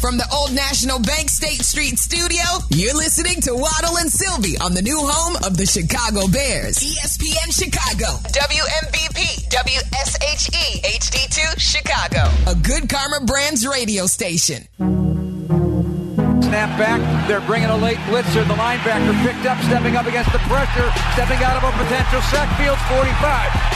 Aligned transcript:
From 0.00 0.16
the 0.16 0.28
Old 0.32 0.52
National 0.54 1.00
Bank 1.00 1.28
State 1.28 1.62
Street 1.64 1.98
studio, 1.98 2.44
you're 2.70 2.94
listening 2.94 3.40
to 3.42 3.52
Waddle 3.52 3.98
and 3.98 4.08
Silvy 4.08 4.56
on 4.58 4.72
the 4.72 4.80
new 4.80 4.96
home 4.96 5.34
of 5.44 5.56
the 5.56 5.66
Chicago 5.66 6.28
Bears. 6.28 6.78
ESPN 6.78 7.50
Chicago, 7.50 8.06
WMVP, 8.30 9.48
WSHE, 9.50 10.82
HD2, 10.84 11.58
Chicago. 11.58 12.30
A 12.48 12.54
good 12.54 12.88
Karma 12.88 13.26
Brands 13.26 13.66
radio 13.66 14.06
station. 14.06 14.68
Snap 16.58 16.74
back. 16.74 17.28
They're 17.30 17.46
bringing 17.46 17.70
a 17.70 17.76
late 17.76 18.02
blitzer. 18.10 18.42
The 18.42 18.58
linebacker 18.58 19.14
picked 19.22 19.46
up, 19.46 19.62
stepping 19.62 19.94
up 19.94 20.10
against 20.10 20.34
the 20.34 20.42
pressure, 20.50 20.90
stepping 21.14 21.38
out 21.46 21.54
of 21.54 21.62
a 21.62 21.70
potential 21.78 22.18
sack. 22.34 22.50
Fields 22.58 22.82
45 22.90 23.14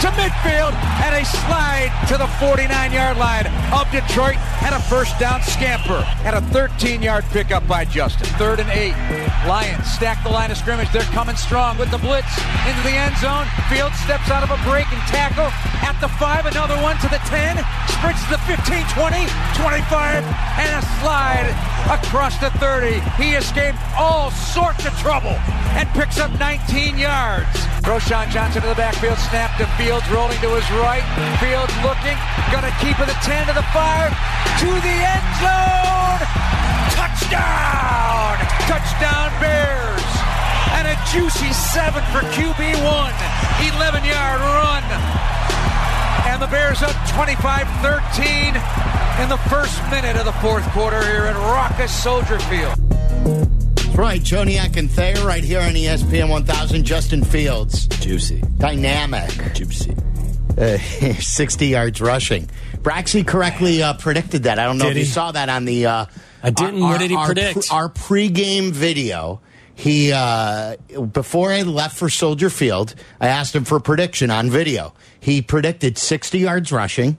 to 0.02 0.10
midfield, 0.18 0.74
and 1.06 1.14
a 1.14 1.22
slide 1.22 1.94
to 2.10 2.18
the 2.18 2.26
49-yard 2.42 3.14
line 3.22 3.46
of 3.70 3.86
Detroit, 3.94 4.34
and 4.66 4.74
a 4.74 4.82
first 4.90 5.14
down 5.22 5.38
scamper, 5.42 6.02
and 6.26 6.34
a 6.34 6.42
13-yard 6.50 7.22
pickup 7.30 7.62
by 7.68 7.84
Justin. 7.84 8.26
Third 8.34 8.58
and 8.58 8.68
eight. 8.70 8.98
Lions 9.46 9.86
stack 9.86 10.18
the 10.24 10.30
line 10.34 10.50
of 10.50 10.56
scrimmage. 10.56 10.90
They're 10.90 11.06
coming 11.14 11.36
strong 11.36 11.78
with 11.78 11.92
the 11.92 12.02
blitz 12.02 12.34
into 12.66 12.82
the 12.82 12.98
end 12.98 13.14
zone. 13.22 13.46
Fields 13.70 13.94
steps 14.02 14.26
out 14.26 14.42
of 14.42 14.50
a 14.50 14.58
break 14.66 14.90
and 14.90 14.98
tackle 15.06 15.54
at 15.86 15.94
the 16.02 16.10
five. 16.18 16.46
Another 16.50 16.74
one 16.82 16.98
to 16.98 17.06
the 17.06 17.22
10. 17.30 17.62
Sprints 17.94 18.26
to 18.26 18.30
the 18.34 18.42
15, 18.50 18.82
20, 18.90 19.22
25, 19.54 20.26
and 20.58 20.70
a 20.74 20.82
slide 20.98 21.46
across 21.86 22.38
the 22.38 22.50
30. 22.80 23.04
He 23.20 23.36
escaped 23.36 23.76
all 23.98 24.30
sorts 24.30 24.86
of 24.86 24.96
trouble 24.96 25.36
and 25.76 25.86
picks 25.90 26.18
up 26.18 26.32
19 26.40 26.96
yards. 26.96 27.52
Roschon 27.84 28.32
Johnson 28.32 28.62
to 28.62 28.68
the 28.68 28.80
backfield, 28.80 29.18
snap 29.28 29.52
to 29.60 29.68
Fields, 29.76 30.08
rolling 30.08 30.40
to 30.40 30.48
his 30.56 30.64
right. 30.80 31.04
Fields 31.36 31.68
looking, 31.84 32.16
gonna 32.48 32.72
keep 32.80 32.96
it 32.96 33.12
at 33.12 33.20
10 33.20 33.44
to 33.44 33.52
the 33.52 33.66
5, 33.76 34.08
to 34.64 34.70
the 34.72 34.96
end 35.04 35.28
zone. 35.44 36.20
Touchdown! 36.96 38.40
Touchdown 38.64 39.28
Bears! 39.36 40.08
And 40.72 40.88
a 40.88 40.96
juicy 41.12 41.52
seven 41.52 42.00
for 42.08 42.24
QB1. 42.32 43.12
11 43.68 44.04
yard 44.08 44.40
run. 44.40 44.82
And 46.26 46.40
the 46.40 46.46
Bears 46.46 46.82
up 46.82 46.94
25 47.10 47.68
13 47.82 48.54
in 49.22 49.28
the 49.28 49.40
first 49.50 49.80
minute 49.90 50.16
of 50.16 50.24
the 50.24 50.32
fourth 50.34 50.64
quarter 50.70 51.02
here 51.04 51.24
at 51.26 51.36
Raucous 51.36 51.92
Soldier 52.02 52.38
Field. 52.40 52.74
That's 53.76 53.96
right, 53.96 54.20
Joniak 54.20 54.76
and 54.76 54.90
Thayer 54.90 55.24
right 55.26 55.44
here 55.44 55.60
on 55.60 55.72
ESPN 55.74 56.30
1000. 56.30 56.84
Justin 56.84 57.22
Fields, 57.24 57.86
Juicy. 57.88 58.40
dynamic, 58.58 59.30
Juicy. 59.54 59.94
uh, 60.58 60.78
60 61.20 61.66
yards 61.66 62.00
rushing. 62.00 62.48
Braxy 62.82 63.22
correctly 63.26 63.82
uh, 63.82 63.94
predicted 63.94 64.44
that. 64.44 64.58
I 64.58 64.64
don't 64.64 64.78
know 64.78 64.84
Did 64.88 64.96
if 64.96 65.06
you 65.06 65.12
saw 65.12 65.32
that 65.32 65.48
on 65.48 65.64
the. 65.66 65.86
Uh, 65.86 66.06
I 66.42 66.50
didn't. 66.50 66.80
What 66.80 66.98
did 67.00 67.10
he 67.10 67.16
our, 67.16 67.26
predict? 67.26 67.68
Our 67.72 67.88
pregame 67.88 68.70
video. 68.72 69.40
He 69.74 70.12
uh, 70.12 70.76
before 71.12 71.50
I 71.50 71.62
left 71.62 71.96
for 71.96 72.08
Soldier 72.08 72.50
Field, 72.50 72.94
I 73.20 73.28
asked 73.28 73.54
him 73.54 73.64
for 73.64 73.76
a 73.76 73.80
prediction 73.80 74.30
on 74.30 74.50
video. 74.50 74.94
He 75.18 75.40
predicted 75.42 75.96
60 75.98 76.38
yards 76.38 76.70
rushing, 76.70 77.16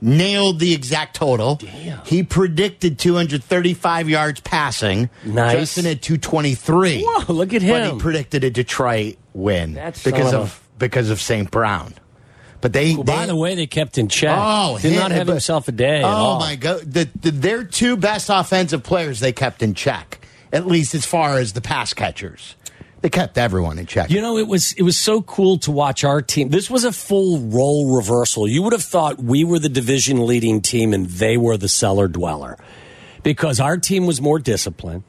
nailed 0.00 0.58
the 0.58 0.74
exact 0.74 1.16
total. 1.16 1.56
Damn. 1.56 2.04
He 2.04 2.22
predicted 2.22 2.98
235 2.98 4.08
yards 4.08 4.40
passing. 4.40 5.08
Nice. 5.24 5.52
Justin 5.52 5.86
at 5.86 6.02
223. 6.02 7.02
Whoa, 7.04 7.32
look 7.32 7.54
at 7.54 7.62
him. 7.62 7.72
But 7.88 7.92
he 7.94 7.98
predicted 7.98 8.44
a 8.44 8.50
Detroit 8.50 9.16
win 9.32 9.74
That 9.74 10.00
because 10.04 10.32
of, 10.34 10.40
of 10.40 10.68
because 10.78 11.10
of 11.10 11.20
St. 11.20 11.50
Brown. 11.50 11.94
But 12.60 12.72
they, 12.72 12.94
Well, 12.94 13.04
by 13.04 13.26
the 13.26 13.36
way, 13.36 13.54
they 13.54 13.66
kept 13.66 13.98
in 13.98 14.08
check. 14.08 14.34
Oh, 14.40 14.78
did 14.80 14.92
him- 14.92 14.98
not 14.98 15.10
have 15.10 15.26
but- 15.26 15.34
himself 15.34 15.68
a 15.68 15.72
day. 15.72 16.02
Oh 16.02 16.38
my 16.38 16.56
god, 16.56 16.80
the, 16.80 17.08
the, 17.20 17.30
their 17.30 17.62
two 17.64 17.96
best 17.96 18.30
offensive 18.32 18.82
players 18.82 19.20
they 19.20 19.32
kept 19.32 19.62
in 19.62 19.74
check. 19.74 20.20
At 20.54 20.66
least 20.66 20.94
as 20.94 21.04
far 21.04 21.38
as 21.38 21.52
the 21.52 21.60
pass 21.60 21.92
catchers, 21.92 22.54
they 23.00 23.10
kept 23.10 23.36
everyone 23.36 23.78
in 23.78 23.84
check. 23.84 24.08
You 24.08 24.22
know, 24.22 24.38
it 24.38 24.46
was 24.46 24.72
it 24.74 24.82
was 24.82 24.96
so 24.96 25.20
cool 25.20 25.58
to 25.58 25.70
watch 25.70 26.04
our 26.04 26.22
team. 26.22 26.48
This 26.48 26.70
was 26.70 26.84
a 26.84 26.92
full 26.92 27.38
role 27.38 27.94
reversal. 27.96 28.48
You 28.48 28.62
would 28.62 28.72
have 28.72 28.82
thought 28.82 29.22
we 29.22 29.44
were 29.44 29.58
the 29.58 29.68
division 29.68 30.24
leading 30.24 30.62
team 30.62 30.94
and 30.94 31.06
they 31.06 31.36
were 31.36 31.58
the 31.58 31.68
cellar 31.68 32.08
dweller, 32.08 32.56
because 33.22 33.60
our 33.60 33.76
team 33.76 34.06
was 34.06 34.22
more 34.22 34.38
disciplined. 34.38 35.02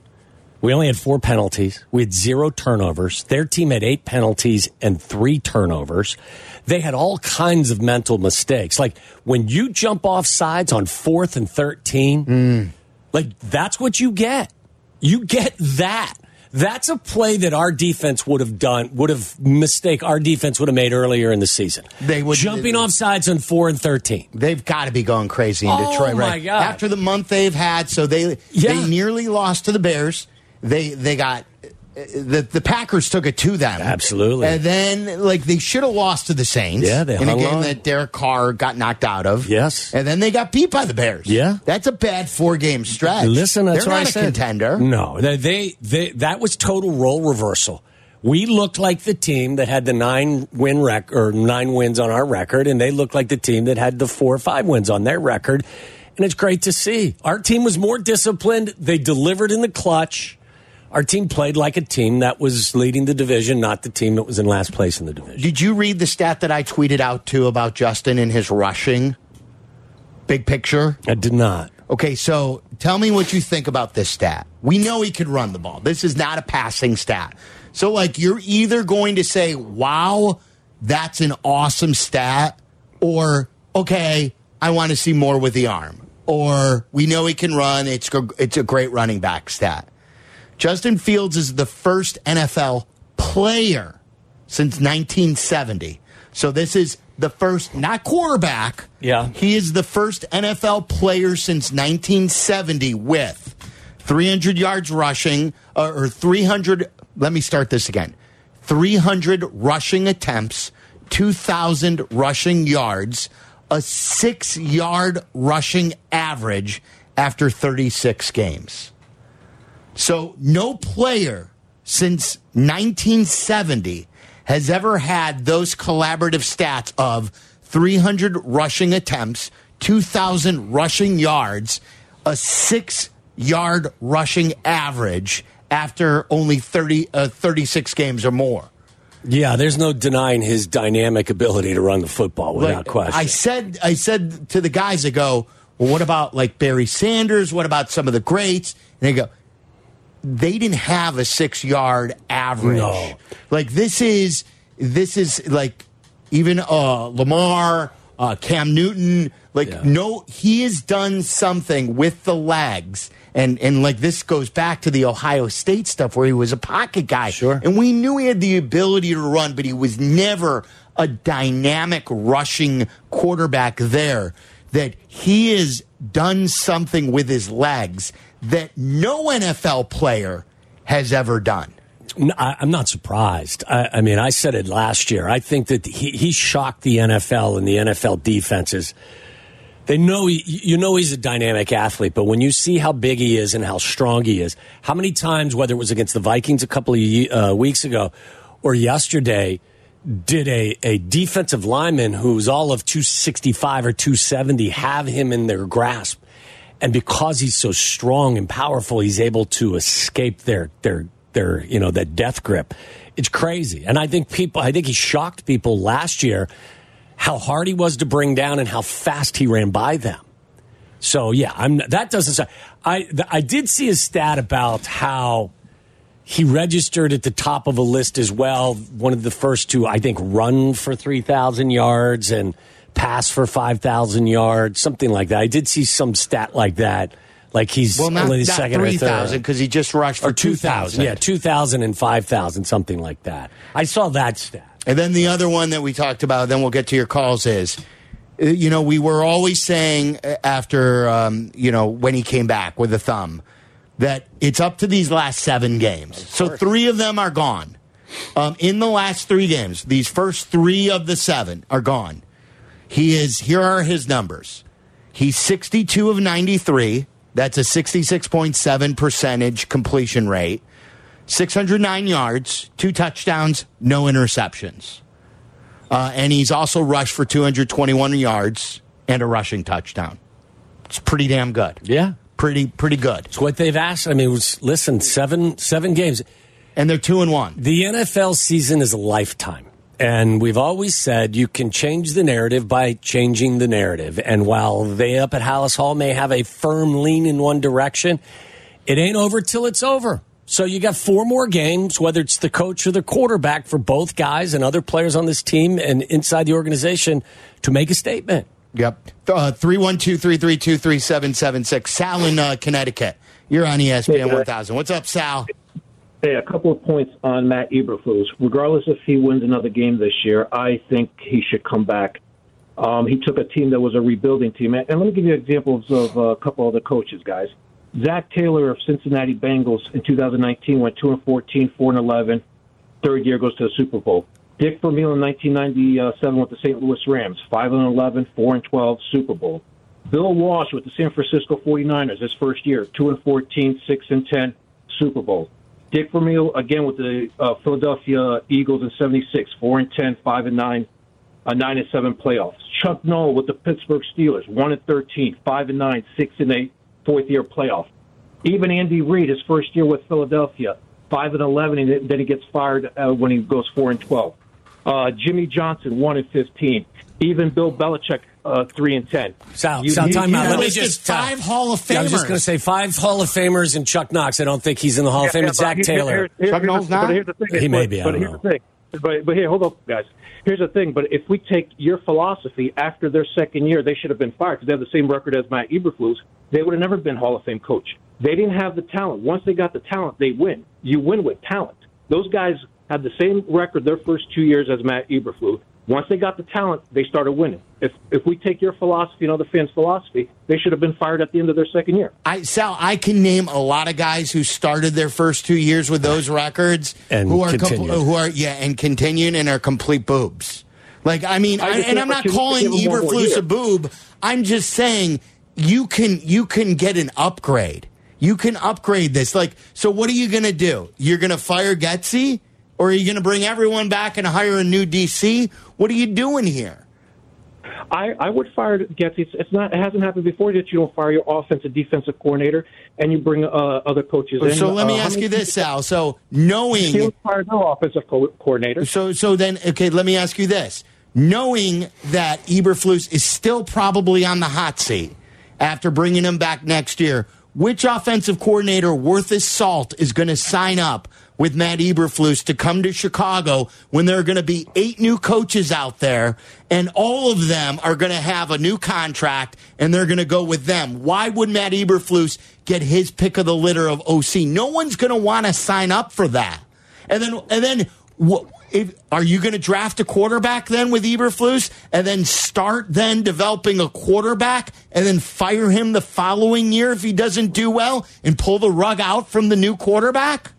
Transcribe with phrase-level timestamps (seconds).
[0.61, 1.85] We only had four penalties.
[1.91, 3.23] We had zero turnovers.
[3.25, 6.17] Their team had eight penalties and three turnovers.
[6.65, 8.79] They had all kinds of mental mistakes.
[8.79, 12.69] Like when you jump off sides on fourth and 13, mm.
[13.13, 14.51] like that's what you get.
[15.05, 16.13] You get that.
[16.51, 20.69] That's a play that our defense would have done, would have mistake our defense would
[20.69, 21.83] have made earlier in the season.
[21.99, 24.27] They would- jumping off sides on four and thirteen.
[24.33, 26.43] They've got to be going crazy in Oh, Detroit, my right?
[26.43, 26.63] God.
[26.63, 28.73] After the month they've had, so they Yeah.
[28.73, 30.27] they nearly lost to the Bears.
[30.63, 31.45] They they got
[31.95, 34.47] the the Packers took it to them, Absolutely.
[34.47, 36.87] and then like they should have lost to the Saints.
[36.87, 37.61] Yeah, they in a game on.
[37.63, 39.47] that Derek Carr got knocked out of.
[39.47, 39.93] Yes.
[39.93, 41.25] and then they got beat by the Bears.
[41.27, 41.57] Yeah.
[41.63, 43.27] that's a bad four game stretch.
[43.27, 44.23] Listen, that's they're what not I a said.
[44.25, 44.77] contender.
[44.77, 47.81] No, they, they that was total role reversal.
[48.21, 52.09] We looked like the team that had the nine win rec or nine wins on
[52.09, 54.89] our record, and they looked like the team that had the four or five wins
[54.89, 55.63] on their record.
[56.17, 57.15] And it's great to see.
[57.23, 58.73] Our team was more disciplined.
[58.79, 60.37] They delivered in the clutch.
[60.95, 64.23] Our team played like a team that was leading the division, not the team that
[64.23, 65.41] was in last place in the division.
[65.41, 69.17] Did you read the stat that I tweeted out too about Justin and his rushing?
[70.25, 70.97] Big picture.
[71.05, 71.69] I did not.
[71.89, 74.47] Okay, so tell me what you think about this stat.
[74.61, 75.81] We know he could run the ball.
[75.81, 77.37] This is not a passing stat.
[77.73, 80.39] So, like, you're either going to say, wow,
[80.81, 82.57] that's an awesome stat,
[83.01, 87.53] or, okay, I want to see more with the arm, or we know he can
[87.53, 87.85] run.
[87.85, 89.89] It's, it's a great running back stat.
[90.57, 92.85] Justin Fields is the first NFL
[93.17, 93.99] player
[94.47, 95.99] since 1970.
[96.31, 98.85] So this is the first, not quarterback.
[98.99, 99.29] Yeah.
[99.29, 103.55] He is the first NFL player since 1970 with
[103.99, 106.91] 300 yards rushing, uh, or 300.
[107.17, 108.15] Let me start this again
[108.63, 110.71] 300 rushing attempts,
[111.09, 113.29] 2,000 rushing yards,
[113.69, 116.81] a six yard rushing average
[117.17, 118.91] after 36 games.
[119.95, 121.51] So no player
[121.83, 124.07] since 1970
[124.45, 127.29] has ever had those collaborative stats of
[127.63, 129.49] 300 rushing attempts,
[129.79, 131.81] 2,000 rushing yards,
[132.25, 138.69] a six yard rushing average after only 30, uh, 36 games or more.
[139.27, 143.19] Yeah, there's no denying his dynamic ability to run the football without Like, question.
[143.19, 145.47] I said, I said to the guys, I go,
[145.79, 147.51] well, what about like Barry Sanders?
[147.51, 148.75] What about some of the greats?
[149.01, 149.29] And they go,
[150.25, 152.77] they didn't have a six yard average.
[152.77, 153.17] No.
[153.51, 154.43] Like this is
[154.77, 155.85] this is like
[156.31, 159.31] even uh, Lamar uh, Cam Newton.
[159.53, 159.81] Like, Yeah.
[159.85, 163.09] no, he has done something with the legs.
[163.33, 166.57] And, and like this goes back to the Ohio State stuff where he was a
[166.57, 167.29] pocket guy.
[167.29, 167.59] Sure.
[167.63, 170.63] And we knew he had the ability to run, but he was never
[170.97, 174.33] a dynamic rushing quarterback there.
[174.71, 178.11] That he has done something with his legs
[178.49, 180.45] that no NFL player
[180.85, 181.73] has ever done.
[182.37, 183.63] I'm not surprised.
[183.67, 185.27] I, I mean, I said it last year.
[185.27, 188.93] I think that he, he shocked the NFL and the NFL defenses.
[189.87, 193.19] They know he, you know he's a dynamic athlete, but when you see how big
[193.19, 196.19] he is and how strong he is, how many times, whether it was against the
[196.19, 197.01] Vikings a couple of
[197.31, 198.11] uh, weeks ago
[198.63, 199.59] or yesterday,
[200.25, 205.65] did a, a defensive lineman who's all of 265 or 270 have him in their
[205.65, 206.21] grasp?
[206.81, 211.79] And because he's so strong and powerful, he's able to escape their their their you
[211.79, 212.73] know that death grip.
[213.15, 214.61] It's crazy, and I think people.
[214.61, 216.49] I think he shocked people last year
[217.15, 220.19] how hard he was to bring down and how fast he ran by them.
[220.99, 222.47] So yeah, I'm that doesn't.
[222.83, 225.51] I I did see a stat about how
[226.23, 228.73] he registered at the top of a list as well.
[228.73, 232.55] One of the first to I think, run for three thousand yards and
[232.95, 235.39] pass for five thousand yards, something like that.
[235.39, 237.13] I did see some stat like that.
[237.53, 240.33] Like he's Well, not, only the not second or 3,000 because he just rushed for
[240.33, 240.99] 2,000.
[240.99, 241.03] 2,000.
[241.05, 243.49] Yeah, 2,000 and 5,000, something like that.
[243.73, 244.67] I saw that stat.
[244.85, 247.45] And then the other one that we talked about, then we'll get to your calls,
[247.45, 247.77] is
[248.41, 252.45] uh, you know, we were always saying uh, after, um, you know, when he came
[252.45, 253.41] back with a thumb,
[253.99, 256.27] that it's up to these last seven games.
[256.29, 257.77] So three of them are gone.
[258.35, 262.23] Um, in the last three games, these first three of the seven are gone.
[262.87, 264.63] He is, here are his numbers.
[265.11, 267.07] He's 62 of 93.
[267.33, 270.61] That's a 66.7 percentage completion rate.
[271.27, 275.01] 609 yards, two touchdowns, no interceptions.
[275.89, 280.19] Uh, and he's also rushed for 221 yards and a rushing touchdown.
[280.85, 281.79] It's pretty damn good.
[281.83, 282.13] Yeah.
[282.37, 283.25] Pretty, pretty good.
[283.25, 284.07] It's what they've asked.
[284.07, 286.21] I mean, was, listen, seven seven games.
[286.75, 287.55] And they're two and one.
[287.57, 289.64] The NFL season is a lifetime.
[289.99, 294.19] And we've always said you can change the narrative by changing the narrative.
[294.23, 298.19] And while they up at Halas Hall may have a firm lean in one direction,
[298.85, 300.21] it ain't over till it's over.
[300.47, 304.15] So you got four more games, whether it's the coach or the quarterback for both
[304.15, 307.23] guys and other players on this team and inside the organization
[307.63, 308.47] to make a statement.
[308.75, 309.11] Yep.
[309.27, 311.91] Uh, 312 332 3776.
[311.91, 313.17] Sal in uh, Connecticut.
[313.49, 314.75] You're on ESPN Hey, 1000.
[314.75, 315.47] What's up, Sal?
[316.21, 318.25] Hey, a couple of points on Matt Eberflus.
[318.39, 322.19] Regardless if he wins another game this year, I think he should come back.
[322.77, 325.33] Um, he took a team that was a rebuilding team, and let me give you
[325.33, 327.47] examples of a couple other coaches, guys.
[328.03, 332.43] Zac Taylor of Cincinnati Bengals in 2019 went two and 14, four and 11.
[333.03, 334.25] Third year goes to the Super Bowl.
[334.57, 336.81] Dick Vermeil in 1997 with the St.
[336.81, 339.61] Louis Rams, five and 11, four and 12, Super Bowl.
[340.09, 344.27] Bill Walsh with the San Francisco 49ers, his first year, two and 14, six and
[344.27, 344.55] 10,
[344.99, 345.49] Super Bowl.
[345.91, 350.55] Dick Vermeil again with the uh, Philadelphia Eagles in '76, four and 10, five and
[350.55, 350.87] nine,
[351.45, 352.57] a nine and seven playoffs.
[352.81, 356.73] Chuck Noll with the Pittsburgh Steelers, one and 13, five and nine, six and eight,
[357.05, 357.87] fourth year playoff.
[358.43, 360.77] Even Andy Reid, his first year with Philadelphia,
[361.09, 364.35] five and 11, and then he gets fired uh, when he goes four and 12.
[364.85, 366.85] Uh, Jimmy Johnson, one and 15.
[367.21, 369.33] Even Bill Belichick, uh, three and 10.
[369.55, 370.49] Sal, You- Sal, you- time you out.
[370.51, 373.21] Let me just five Hall of Yeah, I was just going to say five Hall
[373.21, 374.39] of Famers and Chuck Knox.
[374.39, 375.43] I don't think he's in the Hall of Fame.
[375.43, 376.11] Yeah, and Zac here- Taylor.
[376.15, 377.07] here- here- Chuck here's Noll's the- not?
[377.07, 377.61] But here's the thing.
[377.61, 378.37] He may be, I But don't here's know.
[378.43, 378.59] the thing.
[379.01, 380.05] But, but here, hold up, guys.
[380.45, 380.93] Here's the thing.
[380.93, 384.59] But if we take your philosophy after their second year, they should have been fired
[384.59, 386.15] because they have the same record as Matt Eberflus.
[386.51, 387.97] They would have never been Hall of Fame coach.
[388.21, 389.21] They didn't have the talent.
[389.23, 390.63] Once they got the talent, they win.
[390.83, 391.77] You win with talent.
[392.09, 392.53] Those guys
[392.89, 395.59] had the same record their first two years as Matt Eberflus.
[395.87, 397.61] Once they got the talent, they started winning.
[397.79, 401.21] If if we take your philosophy and other fans' philosophy, they should have been fired
[401.21, 402.11] at the end of their second year.
[402.25, 405.89] I Sal, I can name a lot of guys who started their first two years
[405.91, 407.91] with those records And who are com- continued.
[407.93, 410.63] who are yeah and continued and are complete boobs.
[411.03, 413.41] Like I mean, I I, and I'm not calling give them one more Eberflus a
[413.43, 413.91] boob.
[414.23, 415.19] I'm just saying
[415.55, 417.87] you can you can get an upgrade.
[418.17, 419.35] You can upgrade this.
[419.35, 420.89] Like, so what are you going to do?
[420.97, 422.39] You're going to fire Getsy,
[422.77, 425.51] or are you going to bring everyone back and hire a new DC?
[425.77, 426.85] What are you doing here?
[427.91, 429.15] I, I would fire Getz.
[429.17, 429.73] It's, it's not.
[429.73, 432.65] It hasn't happened before that you don't fire your offensive defensive coordinator
[432.97, 433.47] and you bring uh,
[433.85, 434.53] other coaches in.
[434.53, 435.83] So let me Uh, ask you this, Sal.
[435.83, 438.85] So knowing Steelers fired no offensive co- coordinator.
[438.85, 444.25] So, so then, okay, let me ask you this: knowing that Eberflus is still probably
[444.25, 445.15] on the hot seat
[445.59, 450.35] after bringing him back next year, which offensive coordinator worth his salt is going to
[450.35, 454.67] sign up with Matt Eberflus to come to Chicago when there are going to be
[454.75, 456.37] eight new coaches out there
[456.69, 460.25] and all of them are going to have a new contract and they're going to
[460.25, 461.03] go with them.
[461.03, 464.47] Why would Matt Eberflus get his pick of the litter of OC?
[464.47, 466.61] No one's going to want to sign up for that.
[467.09, 467.87] And then, and then
[468.17, 468.47] what?
[468.71, 473.21] If, are you going to draft a quarterback then with Eberflus and then start then
[473.21, 478.05] developing a quarterback and then fire him the following year if he doesn't do well
[478.21, 480.51] and pull the rug out from the new quarterback?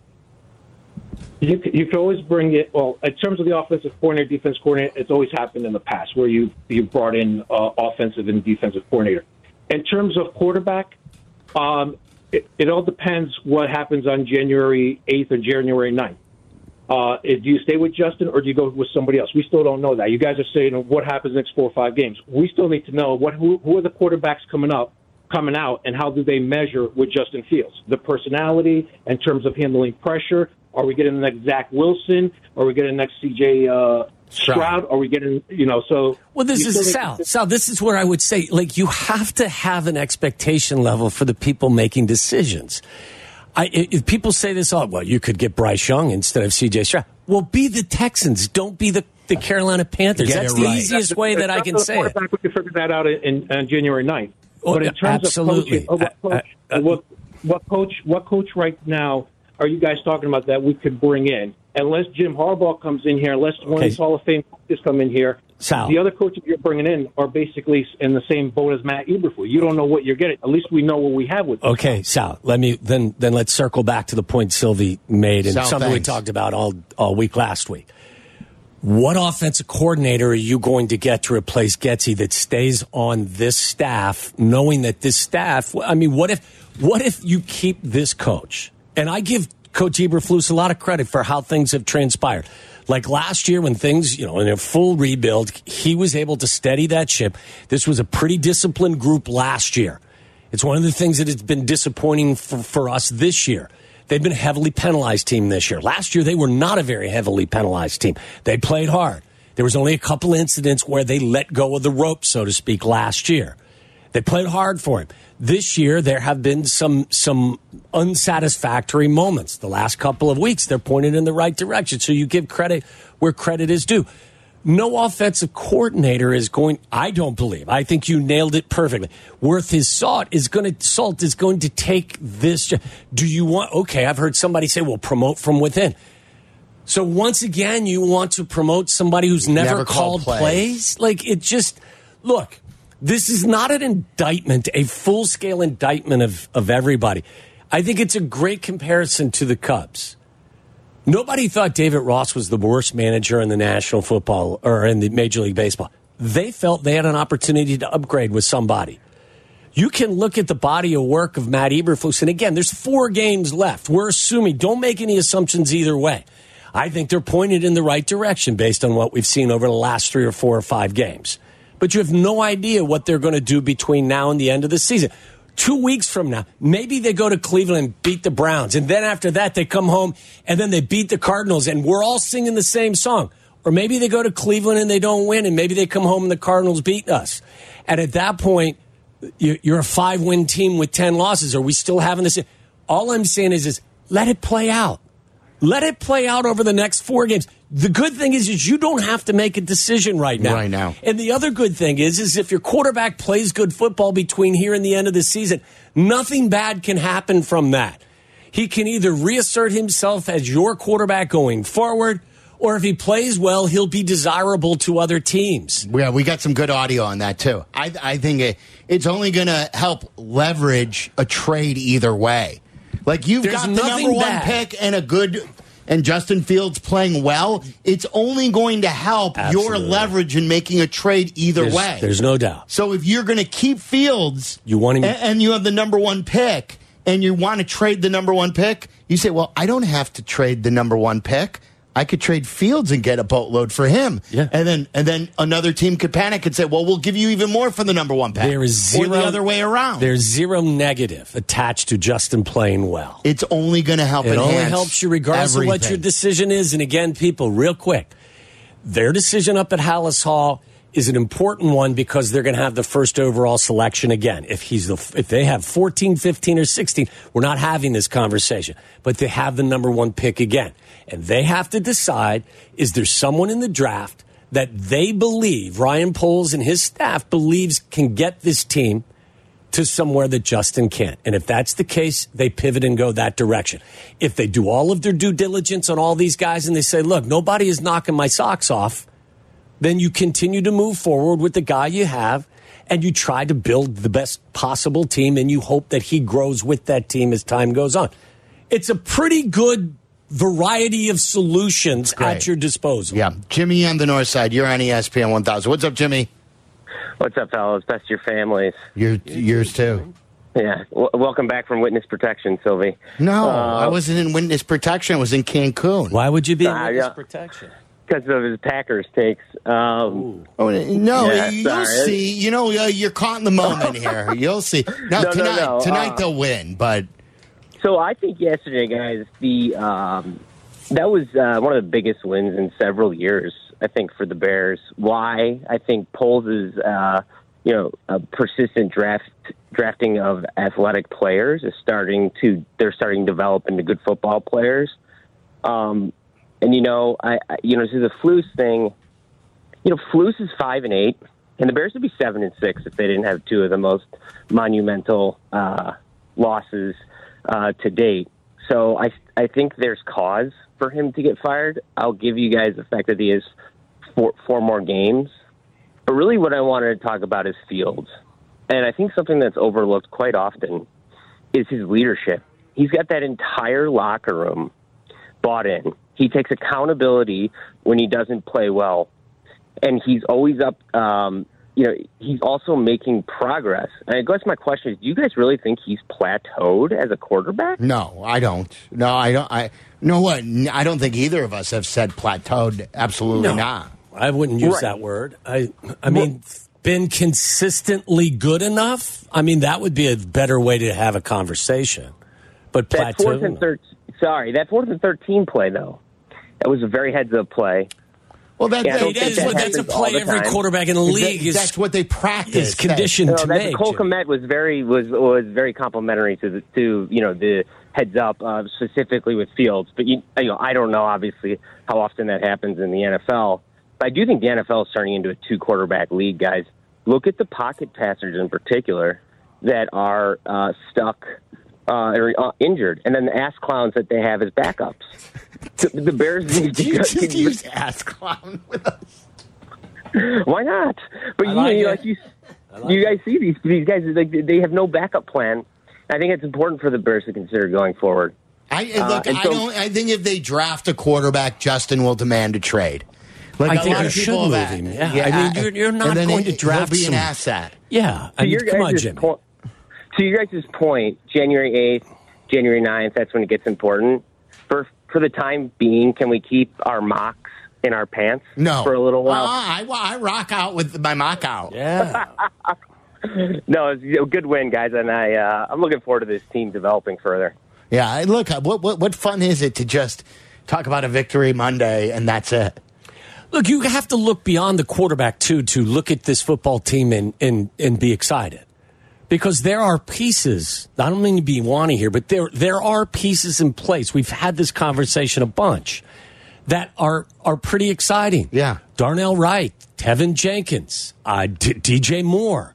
[1.41, 2.71] You, you can always bring it.
[2.73, 6.17] Well, in terms of the offensive coordinator, defense coordinator, it's always happened in the past
[6.17, 9.25] where you you brought in uh, offensive and defensive coordinator.
[9.69, 10.95] In terms of quarterback,
[11.55, 11.97] um,
[12.33, 16.17] it, it all depends what happens on January 8th or January 9th.
[16.89, 19.31] Uh, do you stay with Justin or do you go with somebody else?
[19.35, 20.11] We still don't know that.
[20.11, 22.17] You guys are saying what happens next four or five games.
[22.29, 24.95] We still need to know what who, who are the quarterbacks coming up,
[25.33, 27.75] coming out, and how do they measure with Justin Fields?
[27.89, 32.31] The personality in terms of handling pressure, are we getting the next Zach Wilson?
[32.57, 34.87] Are we getting the next CJ uh, Stroud?
[34.91, 36.19] Are we getting, you know, so.
[36.35, 37.25] Well, this is Sal.
[37.25, 41.09] Sal, this is where I would say, like, you have to have an expectation level
[41.09, 42.83] for the people making decisions.
[43.57, 46.87] I, if people say this, oh, well, you could get Bryce Young instead of CJ
[46.87, 47.07] Stroud.
[47.27, 48.47] Well, be the Texans.
[48.47, 50.29] Don't be the, the Carolina Panthers.
[50.29, 50.77] Get That's the right.
[50.77, 52.15] easiest way that I can say it.
[52.15, 54.33] We can figure that out in, in, January 9th.
[54.63, 55.87] Oh, but in terms absolutely.
[55.87, 57.05] of coaching, oh, what, uh, uh, coach, I- I- what,
[57.43, 61.27] what coach, what coach right now are you guys talking about that we could bring
[61.29, 61.55] in?
[61.75, 63.87] Unless Jim Harbaugh comes in here, unless one Okay.
[63.87, 65.89] of these Hall of Fame coaches come in here, Sal.
[65.89, 69.51] the other coaches you're bringing in are basically in the same boat as Matt Eberflus.
[69.51, 70.39] You don't know what you're getting.
[70.43, 71.63] At least we know what we have with.
[71.63, 72.39] Okay, Sal.
[72.43, 73.15] Let me then.
[73.19, 76.55] Then let's circle back to the point Silvy made and Sal, something we talked about
[76.55, 77.87] all all week last week.
[78.83, 83.57] What offensive coordinator are you going to get to replace Getsy that stays on this
[83.57, 85.75] staff, knowing that this staff?
[85.77, 86.41] I mean, what if
[86.81, 88.71] what if you keep this coach?
[88.97, 92.47] And I give Coach Eberflus a lot of credit for how things have transpired.
[92.89, 96.47] Like last year, when things, you know, in a full rebuild, he was able to
[96.47, 97.37] steady that ship.
[97.69, 100.01] This was a pretty disciplined group last year.
[100.53, 103.69] It's one of the things that has been disappointing for, for us this year.
[104.09, 105.81] They've been a heavily penalized team this year.
[105.81, 108.15] Last year, they were not a very heavily penalized team.
[108.45, 109.25] They played hard.
[109.57, 112.53] There was only a couple incidents where they let go of the rope, so to
[112.53, 113.57] speak, last year.
[114.13, 115.09] They played hard for him.
[115.39, 117.61] This year, there have been some some
[117.93, 119.59] unsatisfactory moments.
[119.59, 122.01] The last couple of weeks, they're pointed in the right direction.
[122.01, 122.85] So you give credit
[123.19, 124.07] where credit is due.
[124.65, 126.79] No offensive coordinator is going.
[126.91, 127.69] I don't believe.
[127.69, 129.11] I think you nailed it perfectly.
[129.41, 132.73] Worth his salt is going to salt is going to take this.
[133.15, 133.73] Do you want?
[133.73, 135.95] Okay, I've heard somebody say, "Well, promote from within."
[136.85, 140.41] So once again, you want to promote somebody who's never, Never called called plays.
[140.41, 140.99] plays?
[140.99, 141.79] Like it just
[142.23, 142.59] look.
[143.01, 147.25] This is not an indictment, a full scale indictment of of everybody.
[147.71, 150.17] I think it's a great comparison to the Cubs.
[151.05, 155.09] Nobody thought David Ross was the worst manager in the National Football or in the
[155.09, 155.91] Major League Baseball.
[156.19, 158.99] They felt they had an opportunity to upgrade with somebody.
[159.75, 163.11] You can look at the body of work of Matt Eberflus, and again, there's four
[163.11, 163.91] games left.
[163.91, 164.57] We're assuming.
[164.57, 166.25] Don't make any assumptions either way.
[166.73, 169.73] I think they're pointed in the right direction based on what we've seen over the
[169.73, 171.39] last three or four or five games.
[171.79, 174.65] But you have no idea what they're going to do between now and the end
[174.65, 175.11] of the season.
[175.57, 178.75] Two weeks from now, maybe they go to Cleveland and beat the Browns.
[178.75, 180.15] And then after that, they come home
[180.47, 183.31] and then they beat the Cardinals and we're all singing the same song.
[183.65, 186.25] Or maybe they go to Cleveland and they don't win and maybe they come home
[186.25, 187.41] and the Cardinals beat us.
[187.87, 188.77] And at that point,
[189.39, 191.55] you- you're a five win team with 10 losses.
[191.55, 192.39] Are we still having this?
[192.87, 193.81] All I'm saying is, is
[194.11, 195.01] let it play out.
[195.61, 197.49] Let it play out over the next four games.
[197.71, 200.55] The good thing is, is you don't have to make a decision right now.
[200.55, 200.95] Right now.
[201.03, 204.75] And the other good thing is, is if your quarterback plays good football between here
[204.75, 205.61] and the end of the season,
[205.95, 208.03] nothing bad can happen from that.
[208.51, 212.21] He can either reassert himself as your quarterback going forward,
[212.59, 215.87] or if he plays well, he'll be desirable to other teams.
[215.87, 217.65] Yeah, we got some good audio on that too.
[217.75, 218.59] I, I think it,
[218.89, 222.61] it's only going to help leverage a trade either way.
[223.07, 224.43] Like you've There's got the number one bad.
[224.45, 225.49] pick and a good,
[225.87, 227.65] and Justin Fields playing well.
[227.85, 231.99] It's only going to help your leverage in making a trade either There's, way.
[232.01, 232.71] there's no doubt.
[232.71, 235.71] So if you're going to keep Fields, You want him- a- and, you have the
[235.71, 239.53] number one pick, and you want to trade the number one pick, you say, "Well,
[239.57, 241.61] I don't have to trade the number one pick.
[241.97, 244.49] I could trade Fields and get a boatload for him." Yeah.
[244.53, 247.51] and then and then another team could panic and say, "Well, we'll give you even
[247.51, 250.01] more for the number one pick." There is zero or the other way around.
[250.01, 253.21] There's zero negative attached to Justin playing well.
[253.25, 254.27] it's only going to help.
[254.27, 256.73] It only helps you regardless of what your decision is.
[256.73, 258.13] And again, people, real quick,
[258.85, 260.63] their decision up at Halas Hall
[260.97, 264.47] is an important one because they're going to have the first overall selection again.
[264.49, 268.77] If he's the, if they have 14, 15, or 16, we're not having this conversation,
[269.03, 270.73] but they have the number one pick again.
[271.07, 272.45] And they have to decide,
[272.77, 277.81] is there someone in the draft that they believe, Ryan Poles and his staff believes
[277.91, 279.05] can get this team
[279.73, 281.19] to somewhere that Justin can't.
[281.27, 283.83] And if that's the case, they pivot and go that direction.
[284.19, 287.03] If they do all of their due diligence on all these guys and they say,
[287.03, 289.07] look, nobody is knocking my socks off,
[289.81, 292.47] then you continue to move forward with the guy you have
[292.89, 296.63] and you try to build the best possible team and you hope that he grows
[296.65, 298.09] with that team as time goes on.
[298.71, 299.97] It's a pretty good
[300.31, 303.17] variety of solutions at your disposal.
[303.17, 303.31] Yeah.
[303.49, 304.53] Jimmy on the north side.
[304.53, 305.69] You're on ESPN 1000.
[305.71, 306.29] What's up, Jimmy?
[307.19, 307.85] What's up, fellas?
[307.87, 308.75] Best your families.
[308.95, 310.13] You're, yours too.
[310.55, 310.85] Yeah.
[310.91, 312.97] W- welcome back from witness protection, Silvy.
[313.19, 315.17] No, Uh, I wasn't in witness protection.
[315.17, 316.11] I was in Cancun.
[316.11, 317.09] Why would you be in Ah, witness yeah.
[317.11, 317.71] protection?
[318.07, 319.43] Because of his Packers takes.
[319.65, 321.87] Um, Oh, no, Yeah, you'll sorry.
[321.87, 322.33] see.
[322.35, 324.33] You know, uh, you're caught in the moment here.
[324.35, 324.85] You'll see.
[325.11, 326.75] No, No, no, tonight, no, tonight uh, they'll win.
[326.77, 327.07] But
[327.83, 330.41] so I think yesterday, guys, the um,
[330.91, 333.53] that was uh, one of the biggest wins in several years.
[333.81, 334.81] I think for the Bears.
[334.97, 335.61] Why?
[335.69, 337.23] I think Poles is, uh,
[337.65, 339.29] you know, a persistent draft
[339.73, 342.65] drafting of athletic players is starting to.
[342.79, 344.91] They're starting to develop into good football players.
[345.65, 346.13] Um,
[346.67, 348.93] and you know, I, I you know, this is a Flus thing.
[349.85, 351.17] You know, Flus is five and eight,
[351.61, 353.79] and the Bears would be seven and six if they didn't have two of the
[353.79, 354.05] most
[354.51, 355.93] monumental uh,
[356.35, 356.97] losses
[357.49, 358.29] uh, to date.
[358.69, 361.81] So I I think there's cause for him to get fired.
[361.97, 363.45] I'll give you guys the fact that he has
[364.17, 365.31] four, four more games.
[366.05, 368.09] But really, what I wanted to talk about is Fields,
[368.69, 370.89] and I think something that's overlooked quite often
[371.53, 372.43] is his leadership.
[372.75, 374.73] He's got that entire locker room
[375.43, 375.95] bought in.
[376.17, 377.53] He takes accountability
[377.85, 379.09] when he doesn't play well,
[379.83, 380.77] and he's always up.
[380.95, 383.89] Um, you know, he's also making progress.
[384.07, 387.17] And I guess my question is: Do you guys really think he's plateaued as a
[387.19, 387.81] quarterback?
[387.81, 388.75] no, I don't.
[388.91, 389.53] No, I don't.
[389.53, 389.71] I
[390.01, 390.43] know what?
[390.73, 392.89] I don't think either of us have said plateaued.
[392.95, 393.93] Absolutely not.
[394.15, 394.81] I wouldn't use Right.
[394.83, 395.37] that word.
[395.45, 395.71] I
[396.03, 396.43] I mean
[396.83, 399.27] been consistently good enough?
[399.31, 402.15] I mean that would be a better way to have a conversation.
[402.73, 403.25] But That plateau.
[403.25, 403.81] fourth and third.
[404.19, 406.01] Sorry, that fourth and thirteen play though.
[406.61, 407.89] That was a very heads up play.
[408.59, 411.03] Well, that, Yeah, that- think is, that but that's a play every quarterback in the
[411.03, 412.69] league that- is, that's what they practice.
[412.71, 413.77] is conditioned No, to that make.
[413.77, 413.93] Cole.
[413.93, 418.43] Kmet was very was was very complimentary to the to you know the heads up
[418.43, 419.91] uh, specifically with Fields.
[419.95, 423.61] But you, you know I don't know obviously how often that happens in the NFL.
[423.99, 426.65] But I do think the NFL is turning into a two quarterback league, guys.
[427.05, 429.21] Look at the pocket passers in particular
[429.63, 431.27] that are uh, stuck
[431.89, 434.95] uh, or uh, injured, and then the ass clowns that they have as backups.
[435.77, 439.27] So the Bears need to you go- just use ass clown with us?
[440.45, 440.97] Why not?
[441.37, 441.87] But I you, like know, it.
[441.87, 442.17] like you,
[442.89, 445.65] you guys see these these guys like they have no backup plan.
[446.11, 448.35] I think it's important for the Bears to consider going forward.
[448.71, 449.27] I Uh, look.
[449.27, 449.75] and I so- don't.
[449.75, 453.05] I think if they draft a quarterback, Justin will demand a trade.
[453.59, 454.93] Like I a think lot you should move have- him.
[454.93, 455.25] Yeah.
[455.25, 457.73] I mean, you're- you're not going he- to draft He'll be some- an asset.
[457.89, 458.31] Yeah.
[458.37, 459.17] I To mean, your come on, guys' Jimmy.
[459.19, 459.41] point,
[460.19, 462.09] to your guys' point, January eighth,
[462.51, 464.25] January 9th, That's when it gets important.
[464.69, 467.51] For for the time being, can we keep our mocks
[467.85, 469.45] in our pants No, for a little while?
[469.47, 471.73] Ah, I, I rock out with my mock out.
[471.75, 472.27] Yeah.
[473.67, 476.71] No, it's a good win, guys, and I uh, I'm looking forward to this team
[476.71, 477.57] developing further.
[477.91, 480.23] Yeah, look, uh, what, what what fun is it to just
[480.69, 482.79] talk about a victory Monday and that's it?
[483.51, 487.13] Look, you have to look beyond the quarterback too to look at this football team
[487.13, 488.65] and and and be excited.
[489.29, 490.89] Because there are pieces.
[490.99, 494.15] I don't mean to be wanty here, but there there are pieces in place.
[494.15, 496.05] We've had this conversation a bunch
[496.69, 498.49] that are are pretty exciting.
[498.53, 498.79] Yeah.
[498.97, 502.75] Darnell Wright, Teven Jenkins, uh, D- DJ Moore.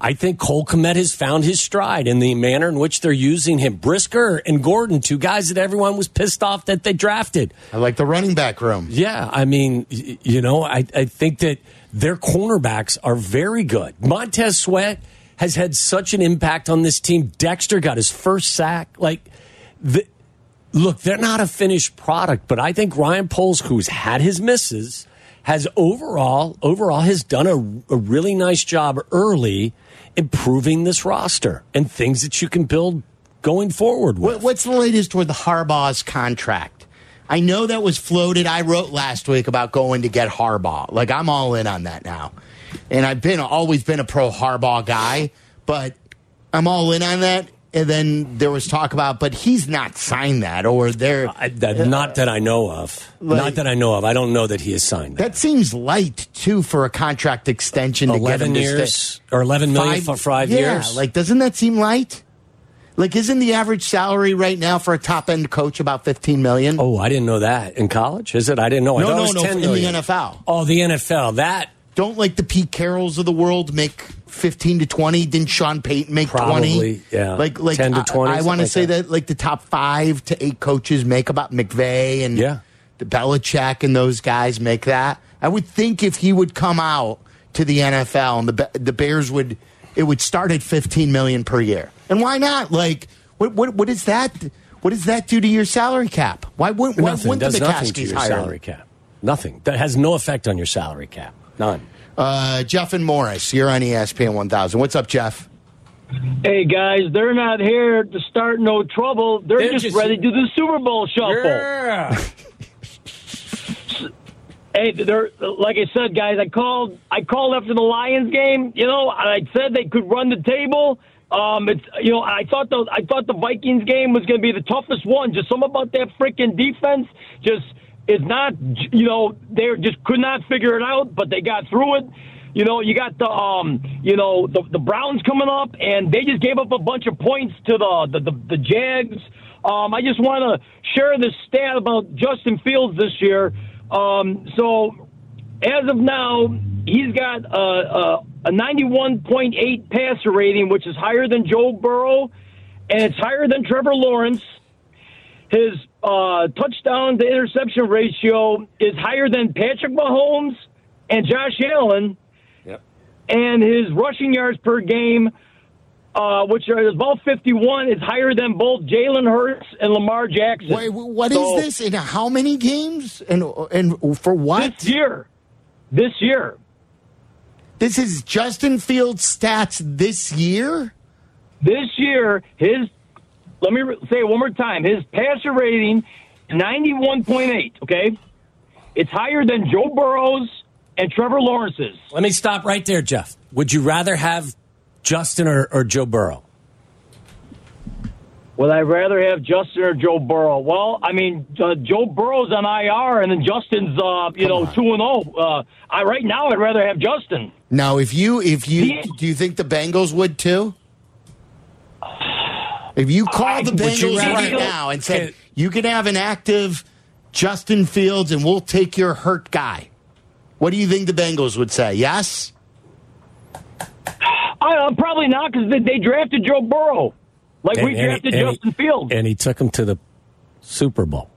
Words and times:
I 0.00 0.12
think 0.12 0.38
Cole 0.38 0.64
Kmet 0.64 0.94
has 0.94 1.12
found 1.12 1.42
his 1.42 1.60
stride 1.60 2.06
in 2.06 2.20
the 2.20 2.34
manner 2.36 2.68
in 2.68 2.78
which 2.78 3.00
they're 3.00 3.10
using 3.10 3.58
him. 3.58 3.74
Brisker 3.74 4.36
and 4.46 4.62
Gordon, 4.62 5.00
two 5.00 5.18
guys 5.18 5.48
that 5.48 5.58
everyone 5.58 5.96
was 5.96 6.06
pissed 6.06 6.42
off 6.44 6.66
that 6.66 6.84
they 6.84 6.92
drafted. 6.92 7.52
I 7.72 7.78
like 7.78 7.96
the 7.96 8.06
running 8.06 8.34
back 8.36 8.60
room. 8.60 8.86
Yeah, 8.90 9.28
I 9.32 9.44
mean, 9.44 9.86
you 9.90 10.40
know, 10.40 10.62
I, 10.62 10.84
I 10.94 11.06
think 11.06 11.40
that 11.40 11.58
their 11.92 12.14
cornerbacks 12.16 12.96
are 13.02 13.16
very 13.16 13.64
good. 13.64 13.94
Montez 14.00 14.56
Sweat 14.56 15.00
has 15.38 15.56
had 15.56 15.76
such 15.76 16.14
an 16.14 16.22
impact 16.22 16.68
on 16.68 16.82
this 16.82 17.00
team. 17.00 17.32
Dexter 17.38 17.80
got 17.80 17.96
his 17.96 18.10
first 18.10 18.54
sack. 18.54 18.88
Like, 18.98 19.24
the, 19.80 20.06
look, 20.72 20.98
they're 20.98 21.16
not 21.16 21.40
a 21.40 21.46
finished 21.46 21.96
product, 21.96 22.46
but 22.48 22.58
I 22.58 22.72
think 22.72 22.96
Ryan 22.96 23.28
Poles, 23.28 23.60
who's 23.62 23.88
had 23.88 24.20
his 24.20 24.40
misses, 24.40 25.06
has 25.44 25.66
overall 25.76 26.58
overall 26.60 27.00
has 27.00 27.24
done 27.24 27.46
a, 27.46 27.94
a 27.94 27.96
really 27.96 28.34
nice 28.34 28.64
job 28.64 28.98
early 29.10 29.72
improving 30.14 30.84
this 30.84 31.06
roster 31.06 31.62
and 31.72 31.90
things 31.90 32.20
that 32.20 32.42
you 32.42 32.50
can 32.50 32.64
build 32.64 33.02
going 33.40 33.70
forward 33.70 34.18
with. 34.18 34.42
What's 34.42 34.64
the 34.64 34.72
latest 34.72 35.14
with 35.14 35.28
the 35.28 35.32
Harbaugh's 35.32 36.02
contract? 36.02 36.86
I 37.30 37.40
know 37.40 37.66
that 37.66 37.82
was 37.82 37.96
floated. 37.96 38.46
I 38.46 38.62
wrote 38.62 38.90
last 38.90 39.28
week 39.28 39.48
about 39.48 39.72
going 39.72 40.02
to 40.02 40.08
get 40.08 40.28
Harbaugh. 40.28 40.92
Like 40.92 41.10
I'm 41.10 41.30
all 41.30 41.54
in 41.54 41.66
on 41.66 41.84
that 41.84 42.04
now, 42.04 42.32
and 42.90 43.04
I've 43.06 43.20
been 43.20 43.40
always 43.40 43.84
been 43.84 44.00
a 44.00 44.04
pro 44.04 44.30
Harbaugh 44.30 44.84
guy, 44.84 45.30
but 45.66 45.94
I'm 46.52 46.66
all 46.66 46.92
in 46.92 47.02
on 47.02 47.20
that. 47.20 47.48
and 47.74 47.86
then 47.88 48.38
there 48.38 48.50
was 48.50 48.66
talk 48.66 48.94
about, 48.94 49.20
but 49.20 49.34
he's 49.34 49.68
not 49.68 49.96
signed 49.98 50.42
that, 50.42 50.64
or 50.64 50.90
there. 50.90 51.28
I, 51.36 51.48
that, 51.50 51.86
not 51.86 52.14
that 52.14 52.28
I 52.28 52.38
know 52.38 52.70
of. 52.70 53.12
Like- 53.20 53.36
not 53.42 53.54
that 53.56 53.66
I 53.66 53.74
know 53.74 53.94
of. 53.94 54.04
I 54.04 54.14
don't 54.14 54.32
know 54.32 54.46
that 54.46 54.62
he 54.62 54.72
has 54.72 54.82
signed 54.82 55.18
that. 55.18 55.22
That 55.22 55.36
seems 55.36 55.74
light 55.74 56.28
too 56.32 56.62
for 56.62 56.86
a 56.86 56.90
contract 56.90 57.46
extension. 57.48 58.08
To 58.08 58.14
get 58.14 58.18
him 58.18 58.26
Eleven 58.26 58.54
to 58.54 58.60
years 58.60 58.94
stay. 58.94 59.22
or 59.30 59.42
eleven 59.42 59.72
million 59.74 60.00
for 60.00 60.16
five 60.16 60.50
yeah, 60.50 60.74
years. 60.74 60.96
Like, 60.96 61.12
doesn't 61.12 61.38
that 61.38 61.56
seem 61.56 61.76
light? 61.76 62.22
Like, 62.96 63.14
isn't 63.14 63.38
the 63.38 63.52
average 63.52 63.84
salary 63.84 64.34
right 64.34 64.58
now 64.58 64.78
for 64.80 64.92
a 64.92 64.98
top 64.98 65.30
end 65.30 65.50
coach 65.50 65.78
about 65.78 66.04
fifteen 66.04 66.42
million? 66.42 66.78
oh, 66.80 66.96
I 66.96 67.08
didn't 67.08 67.26
know 67.26 67.40
that 67.40 67.76
in 67.76 67.88
college. 67.88 68.34
Is 68.34 68.48
it? 68.48 68.58
I 68.58 68.68
didn't 68.70 68.84
know. 68.84 68.98
I 68.98 69.02
No, 69.02 69.08
no, 69.10 69.18
it 69.18 69.20
was 69.20 69.34
no, 69.34 69.42
10 69.42 69.58
in 69.58 69.72
the. 69.72 69.84
NFL. 70.00 70.42
Oh, 70.48 70.64
the 70.64 70.80
NFL. 70.80 71.36
That 71.36 71.70
Don't 71.98 72.16
like 72.16 72.36
the 72.36 72.44
Pete 72.44 72.70
Carrolls 72.70 73.18
of 73.18 73.24
the 73.24 73.32
world 73.32 73.74
make 73.74 74.00
fifteen 74.28 74.78
to 74.78 74.86
twenty? 74.86 75.26
Didn't 75.26 75.48
Sean 75.48 75.82
Payton 75.82 76.14
make 76.14 76.28
Probably, 76.28 76.52
twenty? 76.76 77.02
yeah. 77.10 77.34
like 77.34 77.58
like 77.58 77.76
10 77.76 77.94
to 77.94 77.98
I- 77.98 78.02
20, 78.04 78.32
I, 78.34 78.42
want 78.42 78.58
to 78.58 78.66
like 78.66 78.70
say 78.70 78.84
that. 78.86 79.06
that. 79.06 79.10
like 79.10 79.26
the 79.26 79.34
top 79.34 79.62
five 79.62 80.24
to 80.26 80.44
eight 80.44 80.60
coaches 80.60 81.04
make 81.04 81.28
about 81.28 81.50
McVay 81.50 82.24
and 82.24 82.38
Yeah. 82.38 82.60
the 82.98 83.04
Belichick 83.04 83.82
and 83.82 83.96
those 83.96 84.20
guys 84.20 84.60
make 84.60 84.84
that. 84.84 85.20
I 85.42 85.48
would 85.48 85.66
think 85.66 86.04
if 86.04 86.14
he 86.14 86.32
would 86.32 86.54
come 86.54 86.78
out 86.78 87.18
to 87.54 87.64
the 87.64 87.80
NFL 87.80 88.38
and 88.38 88.48
the 88.48 88.70
the 88.78 88.92
Bears 88.92 89.32
would 89.32 89.56
it 89.96 90.04
would 90.04 90.20
start 90.20 90.52
at 90.52 90.62
fifteen 90.62 91.10
million 91.10 91.42
per 91.42 91.60
year. 91.60 91.90
And 92.08 92.20
why 92.20 92.38
not? 92.38 92.70
Like 92.70 93.08
what 93.38 93.54
what 93.54 93.74
what 93.74 93.88
is 93.88 94.04
that? 94.04 94.32
What 94.82 94.90
does 94.90 95.06
that 95.06 95.26
do 95.26 95.40
to 95.40 95.48
your 95.48 95.64
salary 95.64 96.08
cap? 96.08 96.46
Why 96.56 96.70
wouldn't 96.70 97.00
why 97.00 97.10
nothing 97.10 97.28
wouldn't 97.30 97.52
the 97.52 97.58
your 98.02 98.14
hire 98.16 98.28
salary 98.28 98.60
cap. 98.60 98.86
Nothing. 99.20 99.62
That 99.64 99.76
has 99.76 99.96
no 99.96 100.14
effect 100.14 100.46
on 100.46 100.56
your 100.56 100.66
salary 100.66 101.08
cap. 101.08 101.34
None. 101.58 101.86
Uh, 102.16 102.62
Jeff 102.64 102.92
and 102.92 103.04
Morris, 103.04 103.52
you're 103.54 103.68
on 103.70 103.80
ESPN 103.80 104.34
1000. 104.34 104.80
What's 104.80 104.96
up, 104.96 105.06
Jeff? 105.06 105.48
Hey 106.42 106.64
guys, 106.64 107.00
they're 107.12 107.34
not 107.34 107.60
here 107.60 108.02
to 108.02 108.20
start 108.30 108.60
no 108.60 108.82
trouble. 108.82 109.42
They're, 109.42 109.58
They're 109.58 109.72
just, 109.72 109.84
just- 109.84 109.96
ready 109.96 110.16
to 110.16 110.22
do 110.22 110.30
the 110.30 110.48
Super 110.56 110.78
Bowl 110.78 111.06
shuffle. 111.06 111.44
Yeah. 111.44 112.18
Hey, 114.74 114.92
they're 114.92 115.30
like 115.40 115.76
I 115.76 115.86
said, 115.92 116.14
guys. 116.14 116.36
I 116.38 116.46
called. 116.48 116.98
I 117.10 117.22
called 117.22 117.54
after 117.60 117.74
the 117.74 117.80
Lions 117.82 118.30
game. 118.30 118.72
You 118.76 118.86
know, 118.86 119.10
and 119.10 119.28
I 119.28 119.40
said 119.52 119.74
they 119.74 119.86
could 119.86 120.08
run 120.08 120.28
the 120.28 120.36
table. 120.36 121.00
Um, 121.32 121.68
it's 121.68 121.80
you 122.00 122.12
know, 122.12 122.20
I 122.22 122.44
thought 122.48 122.70
the 122.70 122.86
I 122.92 123.02
thought 123.02 123.26
the 123.26 123.32
Vikings 123.32 123.84
game 123.84 124.12
was 124.12 124.24
going 124.26 124.40
to 124.40 124.42
be 124.42 124.52
the 124.52 124.62
toughest 124.62 125.04
one. 125.04 125.34
Just 125.34 125.48
some 125.48 125.64
about 125.64 125.90
that 125.92 126.08
freaking 126.20 126.56
defense 126.56 127.08
just 127.42 127.64
is 128.08 128.20
not. 128.22 128.54
You 128.92 129.06
know, 129.06 129.36
they 129.50 129.68
just 129.80 130.02
could 130.04 130.20
not 130.20 130.40
figure 130.48 130.76
it 130.76 130.82
out, 130.82 131.14
but 131.14 131.30
they 131.30 131.40
got 131.40 131.68
through 131.68 131.98
it. 131.98 132.04
You 132.54 132.64
know, 132.64 132.80
you 132.80 132.94
got 132.94 133.18
the 133.18 133.28
um, 133.28 133.82
you 134.02 134.16
know, 134.16 134.46
the 134.46 134.62
the 134.70 134.78
Browns 134.78 135.22
coming 135.22 135.48
up, 135.48 135.76
and 135.78 136.10
they 136.10 136.24
just 136.24 136.42
gave 136.42 136.58
up 136.58 136.72
a 136.72 136.78
bunch 136.78 137.06
of 137.06 137.18
points 137.18 137.54
to 137.66 137.78
the 137.78 138.08
the 138.12 138.30
the, 138.30 138.40
the 138.48 138.56
Jags. 138.56 139.22
Um, 139.64 139.92
I 139.92 140.00
just 140.00 140.20
want 140.20 140.60
to 140.60 140.66
share 140.94 141.18
this 141.18 141.34
stat 141.46 141.76
about 141.76 142.14
Justin 142.14 142.58
Fields 142.64 142.96
this 142.96 143.12
year. 143.20 143.52
Um, 143.90 144.48
so 144.56 145.08
as 145.62 145.88
of 145.88 145.96
now, 145.96 146.48
he's 146.86 147.12
got 147.12 147.44
a, 147.44 147.58
a, 147.58 148.24
a 148.46 148.50
91.8 148.50 149.90
passer 149.90 150.30
rating, 150.30 150.68
which 150.68 150.86
is 150.86 150.94
higher 150.96 151.26
than 151.26 151.46
Joe 151.46 151.72
Burrow, 151.72 152.30
and 152.88 153.02
it's 153.02 153.16
higher 153.16 153.48
than 153.48 153.64
Trevor 153.64 153.94
Lawrence. 153.94 154.42
His 155.50 155.72
uh, 156.02 156.48
touchdown 156.48 157.18
to 157.18 157.26
interception 157.26 157.88
ratio 157.88 158.68
is 158.80 158.94
higher 158.96 159.28
than 159.28 159.52
Patrick 159.52 159.92
Mahomes 159.92 160.56
and 161.10 161.26
Josh 161.26 161.58
Allen, 161.64 162.16
Yep. 162.64 162.80
and 163.28 163.62
his 163.62 163.90
rushing 163.92 164.32
yards 164.34 164.58
per 164.58 164.80
game, 164.80 165.30
uh, 166.14 166.44
which 166.46 166.68
are 166.68 166.88
about 166.88 167.20
51, 167.24 167.88
is 167.88 168.00
higher 168.00 168.34
than 168.34 168.56
both 168.58 168.82
Jalen 168.82 169.28
Hurts 169.28 169.66
and 169.80 169.92
Lamar 169.92 170.28
Jackson. 170.28 170.70
Wait, 170.74 170.88
what 170.92 171.30
is 171.32 171.38
So- 171.38 171.56
this? 171.60 171.80
In 171.80 171.92
how 171.94 172.28
many 172.28 172.56
games? 172.56 173.20
And 173.22 173.42
and 173.72 174.18
for 174.18 174.34
what? 174.34 174.78
This 174.78 174.88
year. 174.88 175.26
This 175.90 176.12
year. 176.20 176.56
This 177.78 177.96
is 177.98 178.22
Justin 178.22 178.78
Fields' 178.78 179.22
stats 179.36 179.80
this 179.84 180.32
year. 180.32 180.92
This 181.62 181.88
year, 181.96 182.42
his, 182.56 182.88
let 183.60 183.72
me 183.72 183.80
re- 183.82 183.96
say 184.10 184.18
it 184.20 184.28
one 184.28 184.38
more 184.38 184.50
time, 184.50 184.84
his 184.84 185.02
passer 185.12 185.52
rating, 185.52 186.04
91.8, 186.50 187.72
okay? 187.82 188.18
It's 188.94 189.10
higher 189.10 189.44
than 189.44 189.70
Joe 189.70 189.92
Burrow's 189.94 190.48
and 190.96 191.10
Trevor 191.12 191.40
Lawrence's. 191.40 191.96
Let 192.12 192.22
me 192.22 192.30
stop 192.30 192.64
right 192.64 192.84
there, 192.84 193.02
Jeff. 193.02 193.36
Would 193.52 193.72
you 193.72 193.82
rather 193.82 194.16
have 194.16 194.54
Justin 195.02 195.46
or, 195.46 195.68
or 195.70 195.84
Joe 195.84 196.06
Burrow? 196.06 196.42
Would 198.56 198.70
I 198.70 198.80
rather 198.80 199.22
have 199.30 199.40
Justin 199.42 199.82
or 199.84 199.94
Joe 199.94 200.18
Burrow? 200.18 200.58
Well, 200.58 200.98
I 201.00 201.12
mean, 201.12 201.46
uh, 201.62 201.76
Joe 201.76 202.06
Burrow's 202.06 202.50
on 202.52 202.64
IR, 202.64 203.22
and 203.22 203.30
then 203.30 203.44
Justin's, 203.44 203.96
uh, 203.96 204.32
you 204.34 204.48
know, 204.48 204.66
two 204.66 204.92
and 204.94 204.98
zero. 204.98 205.22
Uh, 205.38 205.62
I 205.88 206.02
right 206.02 206.24
now, 206.24 206.48
I'd 206.48 206.58
rather 206.58 206.84
have 206.84 206.98
Justin. 206.98 207.52
Now, 207.70 207.98
if 207.98 208.12
you 208.12 208.40
if 208.40 208.68
you 208.68 208.82
Yeah. 208.82 209.02
do 209.16 209.26
you 209.28 209.34
think 209.34 209.54
the 209.56 209.62
Bengals 209.64 210.12
would 210.12 210.38
too? 210.38 210.74
If 212.98 213.10
you 213.10 213.26
call 213.26 213.62
the 213.62 213.70
Bengals 213.70 214.18
rather- 214.18 214.34
right 214.34 214.52
now 214.52 214.90
and 214.90 215.02
said 215.02 215.32
you 215.54 215.70
can 215.70 215.84
have 215.84 216.06
an 216.06 216.16
active 216.16 216.84
Justin 217.32 217.86
Fields 217.86 218.32
and 218.32 218.44
we'll 218.44 218.60
take 218.60 218.98
your 218.98 219.14
hurt 219.14 219.50
guy, 219.52 219.88
what 220.58 220.70
do 220.70 220.76
you 220.76 220.88
think 220.88 221.06
the 221.06 221.12
Bengals 221.12 221.56
would 221.56 221.70
say? 221.70 221.94
Yes. 221.94 222.52
I, 224.60 224.74
uh, 224.74 224.94
probably 224.96 225.28
not 225.28 225.52
because 225.52 225.70
they, 225.70 225.78
they 225.78 225.98
drafted 226.00 226.44
Joe 226.44 226.60
Burrow, 226.60 227.14
like 227.62 227.76
we 227.76 227.90
And- 227.92 227.98
and- 227.98 228.06
drafted 228.08 228.34
and 228.34 228.48
he- 228.48 228.52
Justin 228.54 228.72
Fields. 228.72 229.12
And 229.14 229.26
he 229.26 229.34
took 229.36 229.60
him 229.60 229.70
to 229.70 229.84
the 229.84 229.96
Super 230.60 231.06
Bowl. 231.06 231.30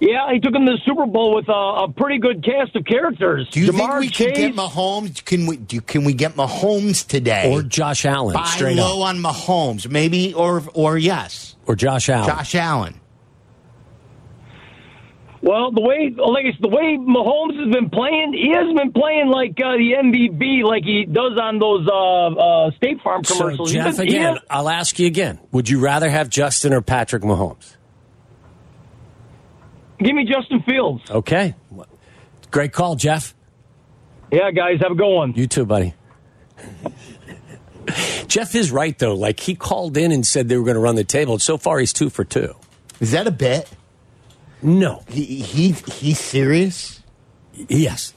Yeah, 0.00 0.32
he 0.32 0.38
took 0.38 0.54
him 0.54 0.64
to 0.66 0.72
the 0.72 0.78
Super 0.86 1.06
Bowl 1.06 1.34
with 1.34 1.48
a, 1.48 1.52
a 1.52 1.92
pretty 1.96 2.18
good 2.18 2.44
cast 2.44 2.76
of 2.76 2.84
characters. 2.84 3.48
Do 3.50 3.58
you 3.60 3.72
think 3.72 3.82
Jamar 3.90 3.98
we 4.00 4.08
can 4.08 4.32
get 4.32 4.54
Mahomes? 4.54 5.24
Can 5.24 5.46
we? 5.46 5.56
Do, 5.56 5.80
can 5.80 6.04
we 6.04 6.12
get 6.12 6.34
Mahomes 6.36 7.04
today? 7.06 7.50
Or 7.52 7.62
Josh 7.62 8.04
Allen, 8.04 8.34
buy 8.34 8.44
straight 8.46 8.76
low 8.76 9.02
up. 9.02 9.08
on 9.08 9.18
Mahomes, 9.18 9.90
maybe, 9.90 10.34
or 10.34 10.62
or 10.74 10.96
yes, 10.98 11.56
Or 11.66 11.74
Josh 11.74 12.08
Allen. 12.08 12.28
Josh 12.28 12.54
Allen. 12.54 13.00
Well, 15.40 15.70
the 15.70 15.80
way 15.80 16.12
like 16.16 16.44
it's 16.46 16.58
the 16.60 16.68
way 16.68 16.96
Mahomes 16.98 17.58
has 17.64 17.72
been 17.72 17.90
playing, 17.90 18.32
he 18.34 18.52
hasn't 18.52 18.76
been 18.76 18.92
playing 18.92 19.28
like 19.28 19.52
uh, 19.64 19.76
the 19.76 19.94
MVP 20.02 20.64
like 20.64 20.82
he 20.84 21.04
does 21.04 21.38
on 21.40 21.60
those 21.60 21.86
uh, 21.88 21.94
uh, 22.66 22.70
State 22.76 23.00
Farm 23.02 23.22
commercials. 23.22 23.70
He's 23.70 23.82
Jeff, 23.82 23.96
been- 23.98 24.08
again, 24.08 24.32
has- 24.34 24.42
I'll 24.50 24.68
ask 24.68 24.98
you 24.98 25.06
again. 25.06 25.38
Would 25.52 25.68
you 25.68 25.78
rather 25.78 26.10
have 26.10 26.28
Justin 26.28 26.72
or 26.72 26.82
Patrick 26.82 27.22
Mahomes? 27.22 27.76
Give 29.98 30.14
me 30.14 30.24
Justin 30.24 30.62
Fields. 30.62 31.10
Okay. 31.10 31.54
Great 32.50 32.72
call, 32.72 32.96
Jeff. 32.96 33.34
Yeah, 34.30 34.50
guys, 34.50 34.80
have 34.80 34.92
a 34.92 34.94
good 34.94 35.14
one. 35.14 35.32
You 35.34 35.46
too, 35.46 35.64
buddy. 35.64 35.94
Jeff 38.26 38.54
is 38.54 38.70
right, 38.70 38.98
though. 38.98 39.14
Like, 39.14 39.40
he 39.40 39.54
called 39.54 39.96
in 39.96 40.12
and 40.12 40.26
said 40.26 40.48
they 40.48 40.58
were 40.58 40.64
going 40.64 40.74
to 40.74 40.80
run 40.80 40.96
the 40.96 41.04
table. 41.04 41.38
So 41.38 41.56
far, 41.56 41.78
he's 41.78 41.92
two 41.92 42.10
for 42.10 42.24
two. 42.24 42.54
Is 43.00 43.12
that 43.12 43.26
a 43.26 43.30
bet? 43.30 43.70
No. 44.60 45.02
He 45.08 45.24
he 45.24 45.72
he's 45.72 46.18
serious. 46.18 47.02
Yes. 47.54 48.12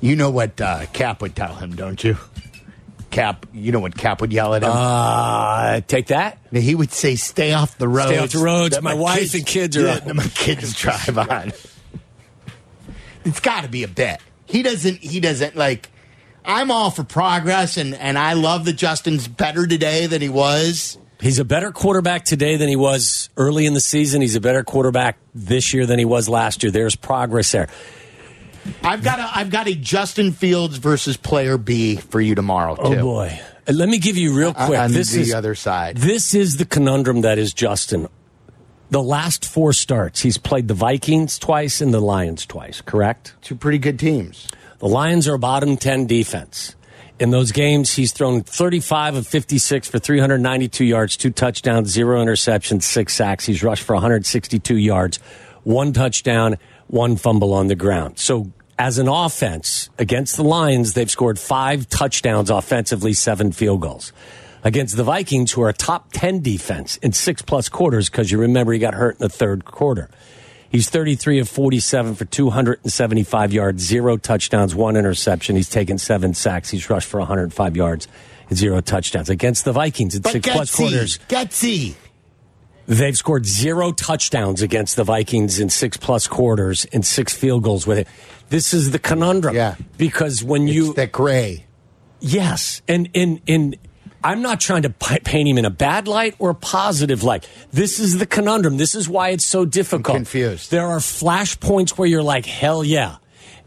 You 0.00 0.16
know 0.16 0.30
what 0.30 0.60
uh, 0.60 0.86
Cap 0.92 1.22
would 1.22 1.36
tell 1.36 1.54
him, 1.54 1.74
don't 1.76 2.02
you? 2.02 2.16
Cap, 3.10 3.46
you 3.52 3.72
know 3.72 3.80
what 3.80 3.96
Cap 3.96 4.20
would 4.20 4.32
yell 4.32 4.54
at 4.54 4.62
him? 4.62 4.70
Uh, 4.72 5.80
take 5.82 6.06
that. 6.08 6.38
he 6.52 6.74
would 6.74 6.92
say, 6.92 7.16
"Stay 7.16 7.52
off 7.52 7.76
the 7.78 7.88
roads." 7.88 8.08
Stay 8.08 8.18
off 8.18 8.30
the 8.32 8.38
roads. 8.38 8.74
that 8.74 8.82
My 8.82 8.94
wife 8.94 9.34
and 9.34 9.44
kids 9.44 9.76
are 9.76 9.86
yeah, 9.86 9.94
on." 9.96 10.04
that 10.06 10.14
my 10.14 10.26
kids 10.28 10.74
drive 10.74 11.18
on. 11.30 11.52
It's 13.24 13.40
got 13.40 13.62
to 13.64 13.68
be 13.68 13.82
a 13.82 13.88
bit. 13.88 14.20
He 14.46 14.62
doesn't. 14.62 14.98
He 14.98 15.20
doesn't 15.20 15.56
like. 15.56 15.88
I'm 16.44 16.70
all 16.70 16.90
for 16.90 17.04
progress, 17.04 17.76
and 17.76 17.94
and 17.94 18.18
I 18.18 18.32
love 18.32 18.64
that 18.64 18.74
Justin's 18.74 19.28
better 19.28 19.66
today 19.66 20.06
than 20.06 20.22
he 20.22 20.28
was. 20.28 20.96
He's 21.20 21.38
a 21.38 21.44
better 21.44 21.70
quarterback 21.70 22.24
today 22.24 22.56
than 22.56 22.68
he 22.70 22.76
was 22.76 23.28
early 23.36 23.66
in 23.66 23.74
the 23.74 23.80
season. 23.80 24.22
He's 24.22 24.36
a 24.36 24.40
better 24.40 24.64
quarterback 24.64 25.18
this 25.34 25.74
year 25.74 25.84
than 25.84 25.98
he 25.98 26.06
was 26.06 26.30
last 26.30 26.62
year. 26.62 26.72
There's 26.72 26.96
progress 26.96 27.52
there. 27.52 27.68
I've 28.82 29.02
got 29.02 29.18
a 29.18 29.30
I've 29.34 29.50
got 29.50 29.68
a 29.68 29.74
Justin 29.74 30.32
Fields 30.32 30.76
versus 30.78 31.16
player 31.16 31.58
B 31.58 31.96
for 31.96 32.20
you 32.20 32.34
tomorrow 32.34 32.76
too. 32.76 32.82
Oh 32.82 33.02
boy! 33.02 33.40
Uh, 33.68 33.72
Let 33.72 33.88
me 33.88 33.98
give 33.98 34.16
you 34.16 34.34
real 34.34 34.54
quick. 34.54 34.78
on 34.78 34.92
this 34.92 35.12
the 35.12 35.20
is 35.22 35.34
other 35.34 35.54
side. 35.54 35.96
This 35.96 36.34
is 36.34 36.56
the 36.56 36.64
conundrum 36.64 37.22
that 37.22 37.38
is 37.38 37.52
Justin. 37.52 38.08
The 38.90 39.02
last 39.02 39.44
four 39.44 39.72
starts, 39.72 40.20
he's 40.22 40.36
played 40.36 40.66
the 40.66 40.74
Vikings 40.74 41.38
twice 41.38 41.80
and 41.80 41.94
the 41.94 42.00
Lions 42.00 42.44
twice. 42.44 42.80
Correct. 42.80 43.34
Two 43.40 43.54
pretty 43.54 43.78
good 43.78 44.00
teams. 44.00 44.48
The 44.80 44.88
Lions 44.88 45.28
are 45.28 45.34
a 45.34 45.38
bottom 45.38 45.76
10 45.76 46.06
defense. 46.08 46.74
In 47.20 47.30
those 47.30 47.52
games, 47.52 47.92
he's 47.92 48.12
thrown 48.12 48.42
35 48.42 49.14
of 49.14 49.26
56 49.28 49.88
for 49.88 49.98
392 50.00 50.84
yards, 50.84 51.16
two 51.16 51.30
touchdowns, 51.30 51.88
zero 51.90 52.20
interceptions, 52.24 52.82
six 52.82 53.14
sacks. 53.14 53.44
He's 53.46 53.62
rushed 53.62 53.84
for 53.84 53.92
162 53.94 54.74
yards, 54.76 55.18
one 55.62 55.92
touchdown, 55.92 56.56
one 56.88 57.16
fumble 57.16 57.52
on 57.52 57.68
the 57.68 57.76
ground. 57.76 58.18
So, 58.18 58.50
as 58.80 58.96
an 58.96 59.08
offense 59.08 59.90
against 59.98 60.38
the 60.38 60.42
Lions, 60.42 60.94
they've 60.94 61.10
scored 61.10 61.38
five 61.38 61.86
touchdowns 61.90 62.48
offensively, 62.48 63.12
seven 63.12 63.52
field 63.52 63.82
goals. 63.82 64.10
against 64.64 64.96
the 64.96 65.04
Vikings, 65.04 65.52
who 65.52 65.60
are 65.62 65.68
a 65.68 65.74
top 65.74 66.12
10 66.14 66.40
defense 66.40 66.96
in 66.98 67.12
six 67.12 67.42
plus 67.42 67.68
quarters, 67.68 68.08
because 68.08 68.30
you 68.30 68.38
remember 68.38 68.72
he 68.72 68.78
got 68.78 68.94
hurt 68.94 69.16
in 69.16 69.18
the 69.20 69.28
third 69.28 69.64
quarter. 69.66 70.08
He's 70.70 70.88
33 70.88 71.40
of 71.40 71.48
47 71.48 72.14
for 72.14 72.24
275 72.24 73.52
yards, 73.52 73.82
zero 73.82 74.16
touchdowns, 74.16 74.74
one 74.74 74.96
interception. 74.96 75.56
He's 75.56 75.68
taken 75.68 75.98
seven 75.98 76.32
sacks. 76.32 76.70
He's 76.70 76.88
rushed 76.88 77.08
for 77.08 77.20
105 77.20 77.76
yards 77.76 78.08
and 78.48 78.56
zero 78.56 78.80
touchdowns 78.80 79.28
against 79.28 79.64
the 79.66 79.72
Vikings 79.72 80.14
in 80.14 80.22
But 80.22 80.32
six 80.32 80.48
plus 80.48 80.74
quarters. 80.74 81.18
gutsy, 81.28 81.92
gutsy. 81.92 81.94
They've 82.86 83.16
scored 83.16 83.46
zero 83.46 83.92
touchdowns 83.92 84.62
against 84.62 84.96
the 84.96 85.04
Vikings 85.04 85.60
in 85.60 85.70
six 85.70 85.96
plus 85.96 86.26
quarters 86.26 86.86
and 86.92 87.04
six 87.06 87.32
field 87.34 87.62
goals 87.62 87.86
with 87.86 87.98
it. 87.98 88.08
This 88.50 88.74
is 88.74 88.90
the 88.90 88.98
conundrum. 88.98 89.54
Yeah. 89.54 89.76
Because 89.96 90.44
when 90.44 90.68
you 90.68 90.88
It's 90.88 90.96
that 90.96 91.12
gray. 91.12 91.66
Yes, 92.20 92.82
and 92.86 93.08
and 93.14 93.40
and 93.48 93.76
I'm 94.22 94.42
not 94.42 94.60
trying 94.60 94.82
to 94.82 94.90
paint 94.90 95.48
him 95.48 95.56
in 95.56 95.64
a 95.64 95.70
bad 95.70 96.06
light 96.06 96.34
or 96.38 96.50
a 96.50 96.54
positive 96.54 97.22
light. 97.22 97.48
This 97.72 97.98
is 97.98 98.18
the 98.18 98.26
conundrum. 98.26 98.76
This 98.76 98.94
is 98.94 99.08
why 99.08 99.30
it's 99.30 99.46
so 99.46 99.64
difficult. 99.64 100.14
I'm 100.14 100.24
confused. 100.24 100.70
There 100.70 100.86
are 100.86 101.00
flash 101.00 101.58
points 101.58 101.96
where 101.96 102.06
you're 102.06 102.22
like, 102.22 102.44
hell 102.44 102.84
yeah, 102.84 103.16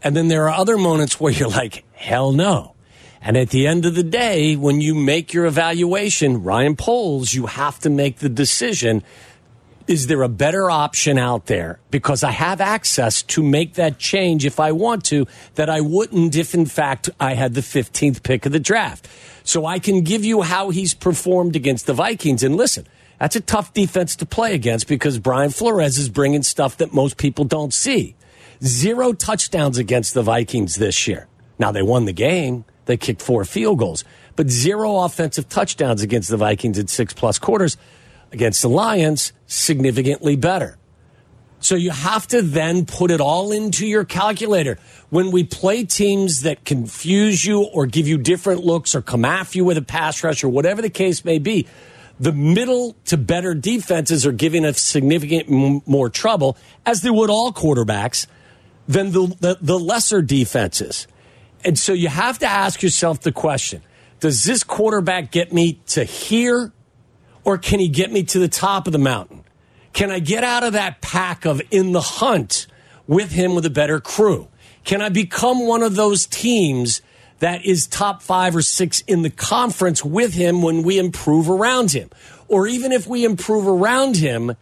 and 0.04 0.14
then 0.14 0.28
there 0.28 0.44
are 0.48 0.54
other 0.54 0.78
moments 0.78 1.18
where 1.18 1.32
you're 1.32 1.48
like, 1.48 1.82
hell 1.94 2.30
no. 2.30 2.74
And 3.20 3.38
at 3.38 3.48
the 3.50 3.66
end 3.66 3.86
of 3.86 3.94
the 3.94 4.04
day, 4.04 4.54
when 4.54 4.82
you 4.82 4.94
make 4.94 5.32
your 5.32 5.46
evaluation, 5.46 6.44
Ryan 6.44 6.76
Poles, 6.76 7.32
you 7.32 7.46
have 7.46 7.78
to 7.80 7.90
make 7.90 8.18
the 8.18 8.28
decision 8.28 9.02
is 9.86 10.06
there 10.06 10.22
a 10.22 10.28
better 10.28 10.70
option 10.70 11.18
out 11.18 11.46
there? 11.46 11.78
Because 11.90 12.24
I 12.24 12.30
have 12.30 12.60
access 12.60 13.22
to 13.22 13.42
make 13.42 13.74
that 13.74 13.98
change 13.98 14.46
if 14.46 14.58
I 14.58 14.72
want 14.72 15.04
to, 15.06 15.26
that 15.56 15.68
I 15.68 15.80
wouldn't 15.80 16.36
if, 16.36 16.54
in 16.54 16.66
fact, 16.66 17.10
I 17.20 17.34
had 17.34 17.54
the 17.54 17.60
15th 17.60 18.22
pick 18.22 18.46
of 18.46 18.52
the 18.52 18.60
draft. 18.60 19.08
So 19.42 19.66
I 19.66 19.78
can 19.78 20.00
give 20.00 20.24
you 20.24 20.42
how 20.42 20.70
he's 20.70 20.94
performed 20.94 21.54
against 21.54 21.86
the 21.86 21.92
Vikings. 21.92 22.42
And 22.42 22.56
listen, 22.56 22.86
that's 23.18 23.36
a 23.36 23.40
tough 23.40 23.74
defense 23.74 24.16
to 24.16 24.26
play 24.26 24.54
against 24.54 24.88
because 24.88 25.18
Brian 25.18 25.50
Flores 25.50 25.98
is 25.98 26.08
bringing 26.08 26.42
stuff 26.42 26.78
that 26.78 26.94
most 26.94 27.18
people 27.18 27.44
don't 27.44 27.74
see. 27.74 28.16
Zero 28.62 29.12
touchdowns 29.12 29.76
against 29.76 30.14
the 30.14 30.22
Vikings 30.22 30.76
this 30.76 31.06
year. 31.06 31.28
Now, 31.58 31.72
they 31.72 31.82
won 31.82 32.06
the 32.06 32.12
game, 32.12 32.64
they 32.86 32.96
kicked 32.96 33.22
four 33.22 33.44
field 33.44 33.78
goals, 33.78 34.04
but 34.34 34.48
zero 34.48 35.00
offensive 35.00 35.48
touchdowns 35.48 36.02
against 36.02 36.30
the 36.30 36.36
Vikings 36.36 36.78
in 36.78 36.86
six 36.86 37.12
plus 37.12 37.38
quarters 37.38 37.76
against 38.34 38.62
the 38.62 38.68
Lions, 38.68 39.32
significantly 39.46 40.36
better. 40.36 40.76
So 41.60 41.76
you 41.76 41.92
have 41.92 42.26
to 42.28 42.42
then 42.42 42.84
put 42.84 43.10
it 43.10 43.22
all 43.22 43.50
into 43.50 43.86
your 43.86 44.04
calculator. 44.04 44.78
When 45.08 45.30
we 45.30 45.44
play 45.44 45.84
teams 45.84 46.42
that 46.42 46.66
confuse 46.66 47.42
you 47.42 47.62
or 47.62 47.86
give 47.86 48.06
you 48.06 48.18
different 48.18 48.64
looks 48.64 48.94
or 48.94 49.00
come 49.00 49.24
after 49.24 49.56
you 49.56 49.64
with 49.64 49.78
a 49.78 49.82
pass 49.82 50.22
rush 50.22 50.44
or 50.44 50.50
whatever 50.50 50.82
the 50.82 50.90
case 50.90 51.24
may 51.24 51.38
be, 51.38 51.66
the 52.20 52.32
middle 52.32 52.94
to 53.06 53.16
better 53.16 53.54
defenses 53.54 54.26
are 54.26 54.32
giving 54.32 54.66
us 54.66 54.78
significant 54.78 55.48
more 55.48 56.10
trouble, 56.10 56.58
as 56.84 57.00
they 57.00 57.08
would 57.08 57.30
all 57.30 57.50
quarterbacks, 57.50 58.26
than 58.86 59.12
the, 59.12 59.34
the, 59.40 59.58
the 59.62 59.78
lesser 59.78 60.20
defenses. 60.20 61.06
And 61.64 61.78
so 61.78 61.94
you 61.94 62.08
have 62.08 62.38
to 62.40 62.46
ask 62.46 62.82
yourself 62.82 63.20
the 63.20 63.32
question 63.32 63.80
Does 64.20 64.44
this 64.44 64.62
quarterback 64.62 65.30
get 65.30 65.50
me 65.50 65.80
to 65.86 66.04
here 66.04 66.73
or 67.44 67.58
can 67.58 67.80
he 67.80 67.88
get 67.88 68.10
me 68.10 68.22
to 68.24 68.38
the 68.38 68.48
top 68.48 68.86
of 68.86 68.92
the 68.92 68.98
mountain? 68.98 69.44
Can 69.92 70.10
I 70.10 70.18
get 70.18 70.42
out 70.42 70.64
of 70.64 70.72
that 70.72 71.00
pack 71.00 71.44
of 71.44 71.62
in 71.70 71.92
the 71.92 72.00
hunt 72.00 72.66
with 73.06 73.30
him 73.30 73.54
with 73.54 73.64
a 73.64 73.70
better 73.70 74.00
crew? 74.00 74.48
Can 74.84 75.00
I 75.00 75.08
become 75.08 75.66
one 75.66 75.82
of 75.82 75.94
those 75.94 76.26
teams 76.26 77.00
that 77.38 77.64
is 77.64 77.86
top 77.86 78.22
five 78.22 78.56
or 78.56 78.62
six 78.62 79.00
in 79.02 79.22
the 79.22 79.30
conference 79.30 80.04
with 80.04 80.34
him 80.34 80.62
when 80.62 80.82
we 80.82 80.98
improve 80.98 81.48
around 81.48 81.92
him? 81.92 82.10
Or 82.48 82.66
even 82.66 82.92
if 82.92 83.06
we 83.06 83.24
improve 83.24 83.66
around 83.66 84.16
him, 84.16 84.56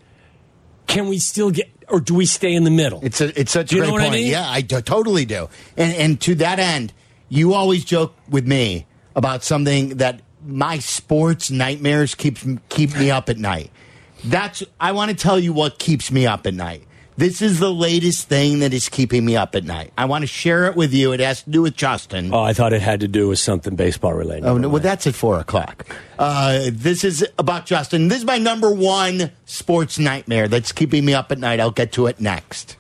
can 0.87 1.09
we 1.09 1.19
still 1.19 1.51
get, 1.51 1.71
or 1.89 2.01
do 2.01 2.15
we 2.15 2.27
stay 2.27 2.55
in 2.55 2.65
the 2.65 2.71
middle? 2.71 3.01
It's 3.03 3.21
a 3.21 3.39
it's 3.39 3.53
such 3.53 3.73
a 3.73 3.77
great 3.77 3.91
what 3.91 4.03
I 4.03 4.09
point. 4.09 4.21
mean? 4.21 4.31
Yeah, 4.31 4.49
I 4.49 4.63
totally 4.63 5.25
do. 5.25 5.49
And 5.77 5.95
and 5.95 6.21
to 6.23 6.35
that 6.37 6.59
end, 6.59 6.93
you 7.29 7.55
always 7.55 7.85
joke 7.85 8.15
with 8.29 8.47
me 8.47 8.87
about 9.17 9.43
something 9.43 9.97
that 9.97 10.21
my 10.45 10.79
sports 10.79 11.51
nightmares 11.51 12.15
keeps 12.15 12.47
keep 12.69 12.97
me 12.97 13.11
up 13.11 13.29
at 13.29 13.39
night. 13.39 13.71
That's 14.25 14.63
I 14.81 14.93
want 14.93 15.11
to 15.11 15.17
tell 15.17 15.39
you 15.39 15.53
what 15.53 15.79
keeps 15.79 16.11
me 16.11 16.27
up 16.27 16.47
at 16.47 16.55
night. 16.55 16.87
This 17.17 17.43
is 17.43 17.59
the 17.61 17.73
latest 17.73 18.29
thing 18.29 18.61
that 18.61 18.73
is 18.73 18.89
keeping 18.89 19.25
me 19.25 19.37
up 19.37 19.55
at 19.55 19.65
night. 19.65 19.93
I 19.99 20.07
want 20.07 20.23
to 20.23 20.27
share 20.27 20.67
it 20.67 20.77
with 20.77 20.95
you. 20.95 21.13
It 21.13 21.21
has 21.21 21.43
to 21.43 21.51
do 21.51 21.63
with 21.63 21.77
Justin. 21.77 22.33
Oh, 22.33 22.43
I 22.43 22.55
thought 22.55 22.73
it 22.73 22.81
had 22.81 23.01
to 23.01 23.09
do 23.09 23.29
with 23.29 23.39
something 23.39 23.77
baseball 23.77 24.15
related. 24.15 24.47
Oh, 24.47 24.57
no, 24.57 24.71
well, 24.71 24.81
that's 24.81 25.07
at 25.07 25.15
four 25.15 25.39
o'clock. 25.39 25.87
Uh, 26.19 26.71
this 26.73 27.05
is 27.05 27.25
about 27.39 27.67
Justin. 27.67 28.09
This 28.09 28.19
is 28.19 28.25
my 28.25 28.39
number 28.39 28.73
one 28.73 29.31
sports 29.45 29.99
nightmare 29.99 30.49
that's 30.49 30.73
keeping 30.73 31.05
me 31.05 31.13
up 31.13 31.31
at 31.31 31.39
night. 31.39 31.61
I'll 31.61 31.71
get 31.71 31.93
to 31.93 32.07
it 32.07 32.19
next. 32.19 32.77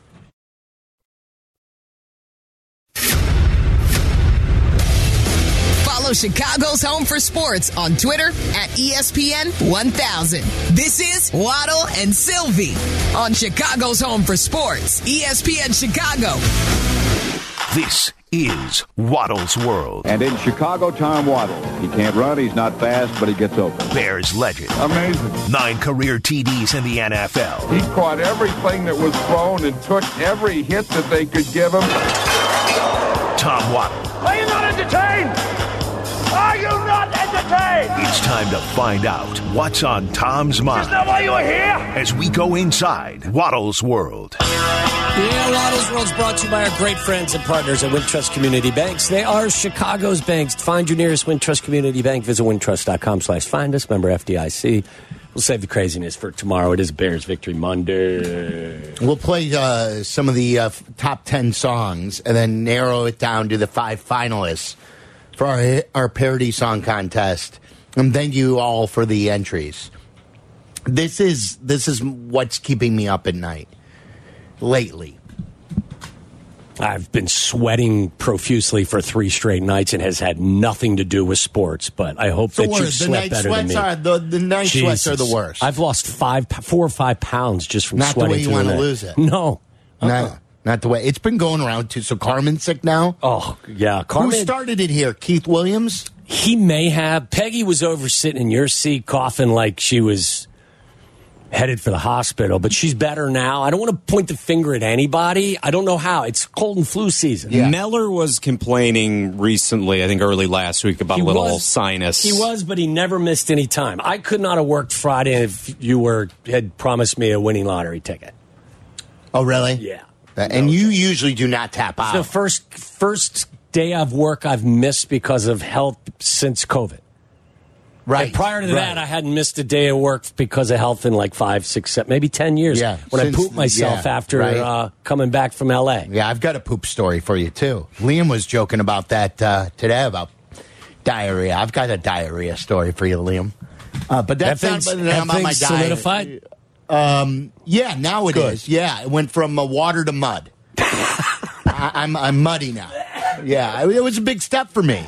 Follow 6.12 6.30
Chicago's 6.30 6.82
Home 6.82 7.04
for 7.06 7.18
Sports 7.18 7.74
on 7.76 7.96
Twitter 7.96 8.28
at 8.28 8.68
ESPN 8.76 9.70
1000. 9.70 10.42
This 10.76 11.00
is 11.00 11.32
Waddle 11.32 11.86
and 11.96 12.14
Silvy 12.14 12.74
on 13.16 13.32
Chicago's 13.32 14.00
Home 14.00 14.22
for 14.22 14.36
Sports, 14.36 15.00
ESPN 15.02 15.72
Chicago. 15.72 16.38
This 17.74 18.12
is 18.30 18.84
Waddle's 18.98 19.56
World. 19.56 20.06
And 20.06 20.20
in 20.20 20.36
Chicago, 20.38 20.90
Tom 20.90 21.24
Waddle. 21.24 21.56
He 21.80 21.88
can't 21.88 22.14
run, 22.14 22.36
he's 22.36 22.54
not 22.54 22.78
fast, 22.78 23.18
but 23.18 23.28
he 23.30 23.34
gets 23.34 23.56
open. 23.56 23.78
Bears 23.94 24.36
legend. 24.36 24.70
Amazing. 24.80 25.50
Nine 25.50 25.78
career 25.78 26.18
TDs 26.18 26.76
in 26.76 26.84
the 26.84 26.98
NFL. 26.98 27.72
He 27.72 27.80
caught 27.94 28.20
everything 28.20 28.84
that 28.84 28.96
was 28.96 29.16
thrown 29.26 29.64
and 29.64 29.80
took 29.82 30.04
every 30.18 30.62
hit 30.62 30.86
that 30.88 31.08
they 31.08 31.24
could 31.24 31.50
give 31.54 31.72
him. 31.72 31.82
Tom 33.38 33.72
Waddle. 33.72 34.12
Are 34.26 34.36
you 34.36 34.46
not 34.46 34.64
entertained? 34.64 35.71
Are 36.32 36.56
you 36.56 36.68
not 36.68 37.08
entertained? 37.08 38.06
It's 38.06 38.20
time 38.20 38.48
to 38.50 38.58
find 38.74 39.06
out 39.06 39.38
what's 39.54 39.82
on 39.82 40.08
Tom's 40.12 40.62
mind. 40.62 40.82
Is 40.82 40.88
mind 40.88 40.92
that 40.92 41.06
why 41.06 41.20
you 41.20 41.32
are 41.32 41.42
here? 41.42 41.72
as 41.96 42.14
we 42.14 42.30
go 42.30 42.54
inside 42.54 43.26
Waddle's 43.32 43.82
World. 43.82 44.36
Yeah, 44.40 45.50
Waddle's 45.50 45.90
World's 45.92 46.12
brought 46.12 46.38
to 46.38 46.44
you 46.46 46.50
by 46.50 46.64
our 46.66 46.78
great 46.78 46.98
friends 46.98 47.34
and 47.34 47.44
partners 47.44 47.82
at 47.82 47.92
Wintrust 47.92 48.32
Community 48.32 48.70
Banks. 48.70 49.08
They 49.08 49.22
are 49.22 49.50
Chicago's 49.50 50.22
banks. 50.22 50.54
Find 50.54 50.88
your 50.88 50.96
nearest 50.96 51.26
Wintrust 51.26 51.64
Community 51.64 52.00
Bank. 52.00 52.24
Visit 52.24 52.42
wintrust.com 52.44 53.20
slash 53.20 53.46
find 53.46 53.74
us. 53.74 53.90
Member 53.90 54.08
FDIC. 54.08 54.84
We'll 55.34 55.42
save 55.42 55.60
the 55.60 55.66
craziness 55.66 56.16
for 56.16 56.30
tomorrow. 56.30 56.72
It 56.72 56.80
is 56.80 56.92
Bears 56.92 57.24
Victory 57.24 57.54
Monday. 57.54 58.94
We'll 59.00 59.16
play 59.16 59.50
uh, 59.54 60.02
some 60.02 60.28
of 60.28 60.34
the 60.34 60.58
uh, 60.58 60.70
top 60.96 61.24
10 61.24 61.52
songs 61.52 62.20
and 62.20 62.34
then 62.36 62.64
narrow 62.64 63.04
it 63.04 63.18
down 63.18 63.48
to 63.50 63.58
the 63.58 63.66
five 63.66 64.02
finalists 64.02 64.76
for 65.36 65.46
our, 65.46 65.82
our 65.94 66.08
parody 66.08 66.50
song 66.50 66.82
contest. 66.82 67.58
And 67.96 68.12
thank 68.14 68.34
you 68.34 68.58
all 68.58 68.86
for 68.86 69.04
the 69.06 69.30
entries. 69.30 69.90
This 70.84 71.20
is 71.20 71.56
this 71.56 71.86
is 71.88 72.02
what's 72.02 72.58
keeping 72.58 72.96
me 72.96 73.06
up 73.06 73.26
at 73.26 73.34
night 73.34 73.68
lately. 74.60 75.18
I've 76.80 77.12
been 77.12 77.28
sweating 77.28 78.10
profusely 78.10 78.84
for 78.84 79.00
three 79.02 79.28
straight 79.28 79.62
nights 79.62 79.92
and 79.92 80.02
has 80.02 80.18
had 80.18 80.40
nothing 80.40 80.96
to 80.96 81.04
do 81.04 81.24
with 81.24 81.38
sports, 81.38 81.90
but 81.90 82.18
I 82.18 82.30
hope 82.30 82.52
The 82.52 82.62
that 82.62 82.68
you 82.68 82.72
worst. 82.72 82.98
The 82.98 83.04
slept 83.04 83.30
better 83.30 83.50
than 83.50 83.68
me. 83.68 83.74
are 83.76 83.94
the, 83.94 84.18
the 84.18 84.38
night 84.40 84.68
sweats 84.68 85.06
are 85.06 85.14
the 85.14 85.26
worst. 85.26 85.62
I've 85.62 85.78
lost 85.78 86.06
five, 86.06 86.46
four 86.62 86.84
or 86.84 86.88
five 86.88 87.20
pounds 87.20 87.66
just 87.66 87.86
from 87.86 87.98
Not 87.98 88.06
the 88.06 88.12
sweating. 88.12 88.32
way 88.32 88.40
you 88.42 88.50
wanna 88.50 88.78
lose 88.78 89.04
it. 89.04 89.16
No. 89.18 89.60
Uh-uh. 90.00 90.38
Not, 90.64 90.70
not 90.72 90.82
the 90.82 90.88
way 90.88 91.04
it's 91.04 91.18
been 91.18 91.36
going 91.36 91.60
around 91.60 91.88
too. 91.90 92.02
So 92.02 92.16
Carmen's 92.16 92.62
sick 92.64 92.84
now. 92.84 93.16
Oh 93.22 93.58
yeah, 93.68 94.02
Carmen. 94.06 94.32
Who 94.32 94.36
started 94.42 94.80
it 94.80 94.90
here? 94.90 95.14
Keith 95.14 95.46
Williams. 95.46 96.06
He 96.24 96.56
may 96.56 96.88
have. 96.88 97.30
Peggy 97.30 97.62
was 97.62 97.82
over 97.82 98.08
sitting 98.08 98.40
in 98.40 98.50
your 98.50 98.68
seat, 98.68 99.04
coughing 99.06 99.50
like 99.50 99.80
she 99.80 100.00
was 100.00 100.48
headed 101.50 101.78
for 101.78 101.90
the 101.90 101.98
hospital, 101.98 102.58
but 102.58 102.72
she's 102.72 102.94
better 102.94 103.28
now. 103.28 103.62
I 103.62 103.68
don't 103.70 103.78
want 103.78 103.90
to 103.90 104.12
point 104.12 104.28
the 104.28 104.36
finger 104.38 104.74
at 104.74 104.82
anybody. 104.82 105.58
I 105.62 105.70
don't 105.70 105.84
know 105.84 105.98
how. 105.98 106.22
It's 106.22 106.46
cold 106.46 106.78
and 106.78 106.88
flu 106.88 107.10
season. 107.10 107.52
Yeah. 107.52 107.68
Meller 107.68 108.08
was 108.10 108.38
complaining 108.38 109.36
recently, 109.36 110.02
I 110.02 110.06
think 110.06 110.22
early 110.22 110.46
last 110.46 110.82
week, 110.82 111.02
about 111.02 111.16
He 111.16 111.20
a 111.20 111.24
little 111.24 111.42
was- 111.44 111.62
sinus. 111.64 112.22
He 112.22 112.32
was, 112.32 112.64
but 112.64 112.78
he 112.78 112.86
never 112.86 113.18
missed 113.18 113.50
any 113.50 113.66
time. 113.66 114.00
I 114.02 114.16
could 114.16 114.40
not 114.40 114.56
have 114.56 114.64
worked 114.64 114.94
Friday 114.94 115.34
if 115.34 115.76
you 115.78 115.98
were 115.98 116.30
had 116.46 116.78
promised 116.78 117.18
me 117.18 117.32
a 117.32 117.38
winning 117.40 117.66
lottery 117.66 118.00
ticket. 118.00 118.32
Oh, 119.34 119.42
really? 119.42 119.74
Yeah. 119.74 120.00
And 120.36 120.70
you 120.70 120.88
usually 120.88 121.34
do 121.34 121.46
not 121.46 121.72
tap 121.72 121.96
It's 121.98 122.12
the 122.12 122.24
first 122.24 122.72
first 122.74 123.48
day 123.72 123.94
of 123.94 124.12
work 124.12 124.44
I've 124.46 124.64
missed 124.64 125.08
because 125.08 125.46
of 125.46 125.62
health 125.62 125.98
since 126.18 126.64
COVID. 126.64 126.98
right. 128.06 128.26
And 128.26 128.34
prior 128.34 128.60
to 128.60 128.66
right. 128.66 128.74
that, 128.74 128.98
I 128.98 129.06
hadn't 129.06 129.32
missed 129.34 129.58
a 129.58 129.64
day 129.64 129.88
of 129.88 129.96
work 129.98 130.24
because 130.36 130.70
of 130.70 130.78
health 130.78 131.06
in 131.06 131.12
like 131.14 131.34
five, 131.34 131.64
six, 131.64 131.92
seven, 131.92 132.10
maybe 132.10 132.28
ten 132.28 132.56
years. 132.56 132.80
Yeah, 132.80 132.98
when 133.10 133.22
since- 133.22 133.36
I 133.36 133.40
pooped 133.40 133.54
myself 133.54 134.04
yeah, 134.04 134.16
after 134.16 134.38
right. 134.38 134.56
uh, 134.56 134.90
coming 135.04 135.30
back 135.30 135.52
from 135.52 135.68
LA. 135.68 136.04
Yeah, 136.08 136.28
I've 136.28 136.40
got 136.40 136.56
a 136.56 136.60
poop 136.60 136.84
story 136.86 137.20
for 137.20 137.36
you 137.36 137.50
too. 137.50 137.86
Liam 137.98 138.28
was 138.28 138.44
joking 138.46 138.80
about 138.80 139.08
that 139.08 139.40
uh, 139.40 139.70
today 139.76 140.04
about 140.04 140.30
diarrhea. 141.04 141.54
I've 141.54 141.72
got 141.72 141.90
a 141.90 141.96
diarrhea 141.96 142.56
story 142.56 142.92
for 142.92 143.06
you, 143.06 143.18
Liam. 143.18 143.52
Uh, 144.08 144.22
but 144.22 144.38
that's 144.38 144.60
That 144.60 144.96
not 144.98 145.30
on 145.36 145.42
my 145.42 145.52
diet. 145.52 146.46
Solidified? 146.92 147.22
Um, 147.22 147.52
yeah, 147.64 147.94
now 147.98 148.28
it 148.28 148.36
is. 148.36 148.64
Good. 148.64 148.72
Yeah, 148.72 149.02
it 149.02 149.10
went 149.10 149.30
from 149.30 149.58
uh, 149.58 149.64
water 149.64 150.04
to 150.04 150.12
mud. 150.12 150.50
I, 150.78 151.90
I'm 151.94 152.16
I'm 152.16 152.42
muddy 152.42 152.72
now. 152.72 152.90
Yeah, 153.44 153.82
it 153.88 154.02
was 154.02 154.18
a 154.18 154.22
big 154.22 154.42
step 154.42 154.68
for 154.70 154.82
me. 154.82 155.06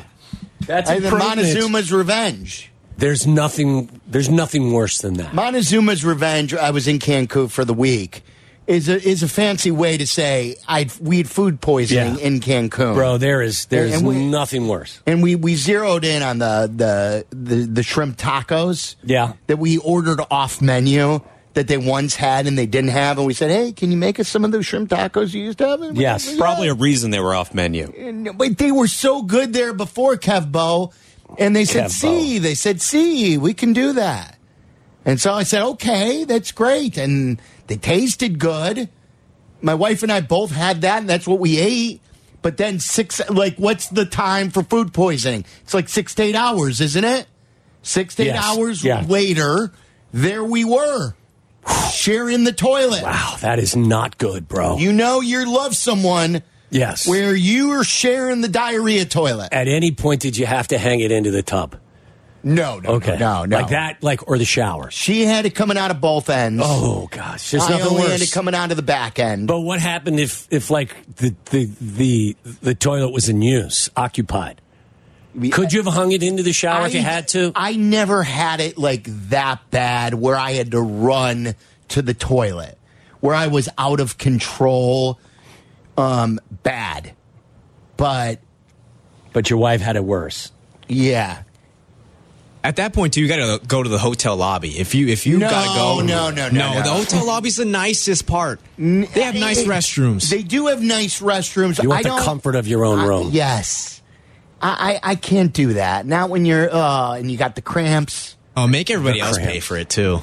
That's 0.61 0.89
I, 0.89 0.99
the. 0.99 1.09
Montezuma's 1.09 1.91
revenge. 1.91 2.71
There's 2.97 3.27
nothing. 3.27 4.01
There's 4.07 4.29
nothing 4.29 4.71
worse 4.71 4.99
than 4.99 5.15
that. 5.15 5.33
Montezuma's 5.33 6.03
revenge. 6.05 6.53
I 6.53 6.71
was 6.71 6.87
in 6.87 6.99
Cancun 6.99 7.49
for 7.51 7.65
the 7.65 7.73
week. 7.73 8.23
Is 8.67 8.89
a 8.89 8.95
is 8.99 9.21
a 9.21 9.27
fancy 9.27 9.69
way 9.69 9.95
to 9.95 10.07
say 10.07 10.55
I 10.67 10.89
we 10.99 11.17
had 11.17 11.29
food 11.29 11.61
poisoning 11.61 12.15
Yeah. 12.15 12.25
in 12.25 12.39
Cancun, 12.39 12.95
Bro, 12.95 13.19
there 13.19 13.43
is 13.43 13.67
there's 13.67 14.01
we- 14.01 14.25
nothing 14.25 14.67
worse. 14.67 15.01
And 15.05 15.21
we, 15.21 15.35
we 15.35 15.53
zeroed 15.55 16.03
in 16.03 16.23
on 16.23 16.39
the, 16.39 16.71
the 16.75 17.25
the 17.35 17.55
the 17.67 17.83
shrimp 17.83 18.17
tacos. 18.17 18.95
Yeah. 19.03 19.33
That 19.45 19.57
we 19.59 19.77
ordered 19.77 20.19
off 20.31 20.63
menu 20.63 21.21
that 21.55 21.67
they 21.67 21.77
once 21.77 22.15
had 22.15 22.45
and 22.47 22.57
they 22.57 22.65
didn't 22.67 22.91
have, 22.91 23.17
and 23.17 23.25
we 23.25 23.33
said, 23.33 23.49
"Hey, 23.49 23.71
can 23.71 23.89
you 23.91 23.97
make 23.97 24.19
us 24.19 24.27
some 24.29 24.45
of 24.45 24.51
those 24.51 24.65
shrimp 24.65 24.89
tacos 24.89 25.33
you 25.33 25.41
used 25.41 25.57
to 25.57 25.67
have?" 25.67 25.81
And 25.81 25.97
Yes. 25.97 26.31
yeah. 26.31 26.37
Probably 26.39 26.67
a 26.67 26.73
reason 26.73 27.11
they 27.11 27.19
were 27.19 27.33
off 27.33 27.53
menu. 27.53 27.91
And- 27.97 28.37
but 28.37 28.57
they 28.57 28.71
were 28.71 28.87
so 28.87 29.21
good 29.23 29.53
there 29.53 29.73
before 29.73 30.15
Cabo, 30.17 30.91
and 31.39 31.55
they 31.55 31.65
said, 31.65 31.85
Kev 31.85 31.91
"See, 31.91 32.37
they 32.39 32.53
said, 32.55 32.81
see, 32.81 33.37
we 33.37 33.53
can 33.53 33.73
do 33.73 33.93
that." 33.93 34.37
And 35.05 35.19
so 35.19 35.33
I 35.33 35.43
said, 35.43 35.63
"Okay, 35.63 36.23
that's 36.25 36.51
great," 36.51 36.97
and 36.97 37.39
they 37.67 37.77
tasted 37.77 38.37
good. 38.39 38.89
My 39.61 39.73
wife 39.73 40.03
and 40.03 40.11
I 40.11 40.21
both 40.21 40.51
had 40.51 40.81
that, 40.81 40.99
and 40.99 41.09
that's 41.09 41.25
what 41.27 41.39
we 41.39 41.57
ate. 41.57 42.01
But 42.41 42.57
then 42.57 42.79
six, 42.79 43.21
like, 43.29 43.55
what's 43.57 43.87
the 43.87 44.05
time 44.05 44.51
for 44.51 44.61
food 44.61 44.93
poisoning? 44.93 45.45
It's 45.63 45.73
like 45.73 45.89
six 45.89 46.13
to 46.15 46.23
eight 46.23 46.35
hours, 46.35 46.79
isn't 46.81 47.03
it? 47.03 47.25
Six 47.81 48.13
to 48.15 48.23
eight 48.23 48.27
Yes. 48.27 48.43
hours 48.43 48.83
Yeah. 48.83 49.03
later, 49.07 49.71
there 50.13 50.43
we 50.43 50.63
were, 50.63 51.15
sharing 51.91 52.43
the 52.43 52.53
toilet. 52.53 53.03
Wow, 53.03 53.35
that 53.41 53.59
is 53.59 53.75
not 53.75 54.17
good, 54.17 54.47
bro. 54.47 54.77
You 54.77 54.93
know 54.93 55.21
you 55.21 55.51
love 55.51 55.75
someone 55.75 56.43
yes. 56.69 57.07
where 57.07 57.35
you 57.35 57.71
are 57.71 57.83
sharing 57.83 58.41
the 58.41 58.47
diarrhea 58.47 59.05
toilet. 59.05 59.49
At 59.51 59.67
any 59.67 59.91
point 59.91 60.21
did 60.21 60.37
you 60.37 60.45
have 60.45 60.67
to 60.69 60.77
hang 60.77 60.99
it 60.99 61.11
into 61.11 61.31
the 61.31 61.43
tub? 61.43 61.77
No, 62.43 62.77
no, 62.77 62.89
Okay. 62.91 63.17
no, 63.17 63.45
no. 63.45 63.57
Like 63.57 63.69
that, 63.69 64.03
like 64.03 64.27
or 64.29 64.37
the 64.37 64.45
shower. 64.45 64.91
She 64.91 65.25
had 65.25 65.47
it 65.47 65.55
coming 65.55 65.77
out 65.77 65.89
of 65.89 65.99
both 65.99 66.29
ends. 66.29 66.61
Oh 66.63 67.07
gosh, 67.09 67.49
there's 67.49 67.63
I 67.63 67.69
nothing 67.71 67.87
only 67.87 68.01
worse. 68.03 68.11
had 68.11 68.21
it 68.21 68.31
coming 68.31 68.53
out 68.53 68.69
of 68.69 68.77
the 68.77 68.83
back 68.83 69.17
end. 69.17 69.47
But 69.47 69.61
what 69.61 69.79
happened 69.79 70.19
if, 70.19 70.47
if 70.51 70.69
like 70.69 70.95
the, 71.15 71.33
the 71.45 71.65
the 71.81 72.37
the 72.61 72.75
toilet 72.75 73.09
was 73.11 73.29
in 73.29 73.41
use, 73.41 73.89
occupied? 73.97 74.61
Could 75.51 75.73
you 75.73 75.83
have 75.83 75.93
hung 75.93 76.11
it 76.11 76.23
into 76.23 76.43
the 76.43 76.53
shower 76.53 76.85
if 76.87 76.93
you 76.93 77.01
had 77.01 77.27
to? 77.29 77.51
I 77.55 77.73
never 77.75 78.23
had 78.23 78.59
it 78.61 78.77
like 78.77 79.03
that 79.29 79.69
bad 79.71 80.13
where 80.13 80.35
I 80.37 80.51
had 80.53 80.71
to 80.71 80.79
run 80.81 81.55
to 81.89 82.01
the 82.01 82.13
toilet, 82.13 82.77
where 83.19 83.35
I 83.35 83.47
was 83.47 83.67
out 83.77 83.99
of 83.99 84.17
control. 84.17 85.19
Um, 85.97 86.39
bad, 86.63 87.13
but 87.97 88.39
But 89.33 89.49
your 89.49 89.59
wife 89.59 89.79
had 89.81 89.95
it 89.95 90.03
worse. 90.03 90.51
yeah. 90.87 91.43
At 92.65 92.77
that 92.77 92.93
point, 92.93 93.13
too, 93.13 93.21
you 93.21 93.27
got 93.27 93.59
to 93.59 93.65
go 93.67 93.83
to 93.83 93.87
the 93.89 93.99
hotel 93.99 94.35
lobby. 94.35 94.69
If 94.79 94.95
you 94.95 95.07
if 95.07 95.27
you 95.27 95.37
No, 95.37 95.47
got 95.49 95.61
to 95.61 95.79
go, 95.79 95.99
no, 96.01 96.31
no, 96.31 96.49
no, 96.49 96.73
no. 96.73 96.81
the 96.81 96.89
hotel 96.89 97.23
lobby's 97.25 97.57
the 97.57 97.63
nicest 97.65 98.25
part. 98.25 98.59
They 98.79 99.05
have 99.21 99.35
nice 99.35 99.63
restrooms. 99.65 100.29
They 100.31 100.41
do 100.41 100.65
have 100.67 100.81
nice 100.81 101.21
restrooms. 101.21 101.81
You 101.83 101.89
want 101.89 102.07
I 102.07 102.09
the 102.17 102.23
comfort 102.23 102.55
of 102.55 102.67
your 102.67 102.83
own 102.83 102.99
I- 102.99 103.05
room. 103.05 103.29
yes, 103.31 104.01
I, 104.61 104.99
I 105.03 105.11
I 105.11 105.15
can't 105.15 105.53
do 105.53 105.73
that. 105.73 106.05
Not 106.05 106.29
when 106.29 106.45
you're 106.45 106.73
uh 106.73 107.13
and 107.13 107.29
you 107.29 107.37
got 107.37 107.55
the 107.55 107.61
cramps. 107.61 108.35
oh, 108.57 108.67
make 108.67 108.89
everybody 108.89 109.19
else 109.19 109.37
pay 109.37 109.59
for 109.59 109.77
it 109.77 109.89
too. 109.89 110.21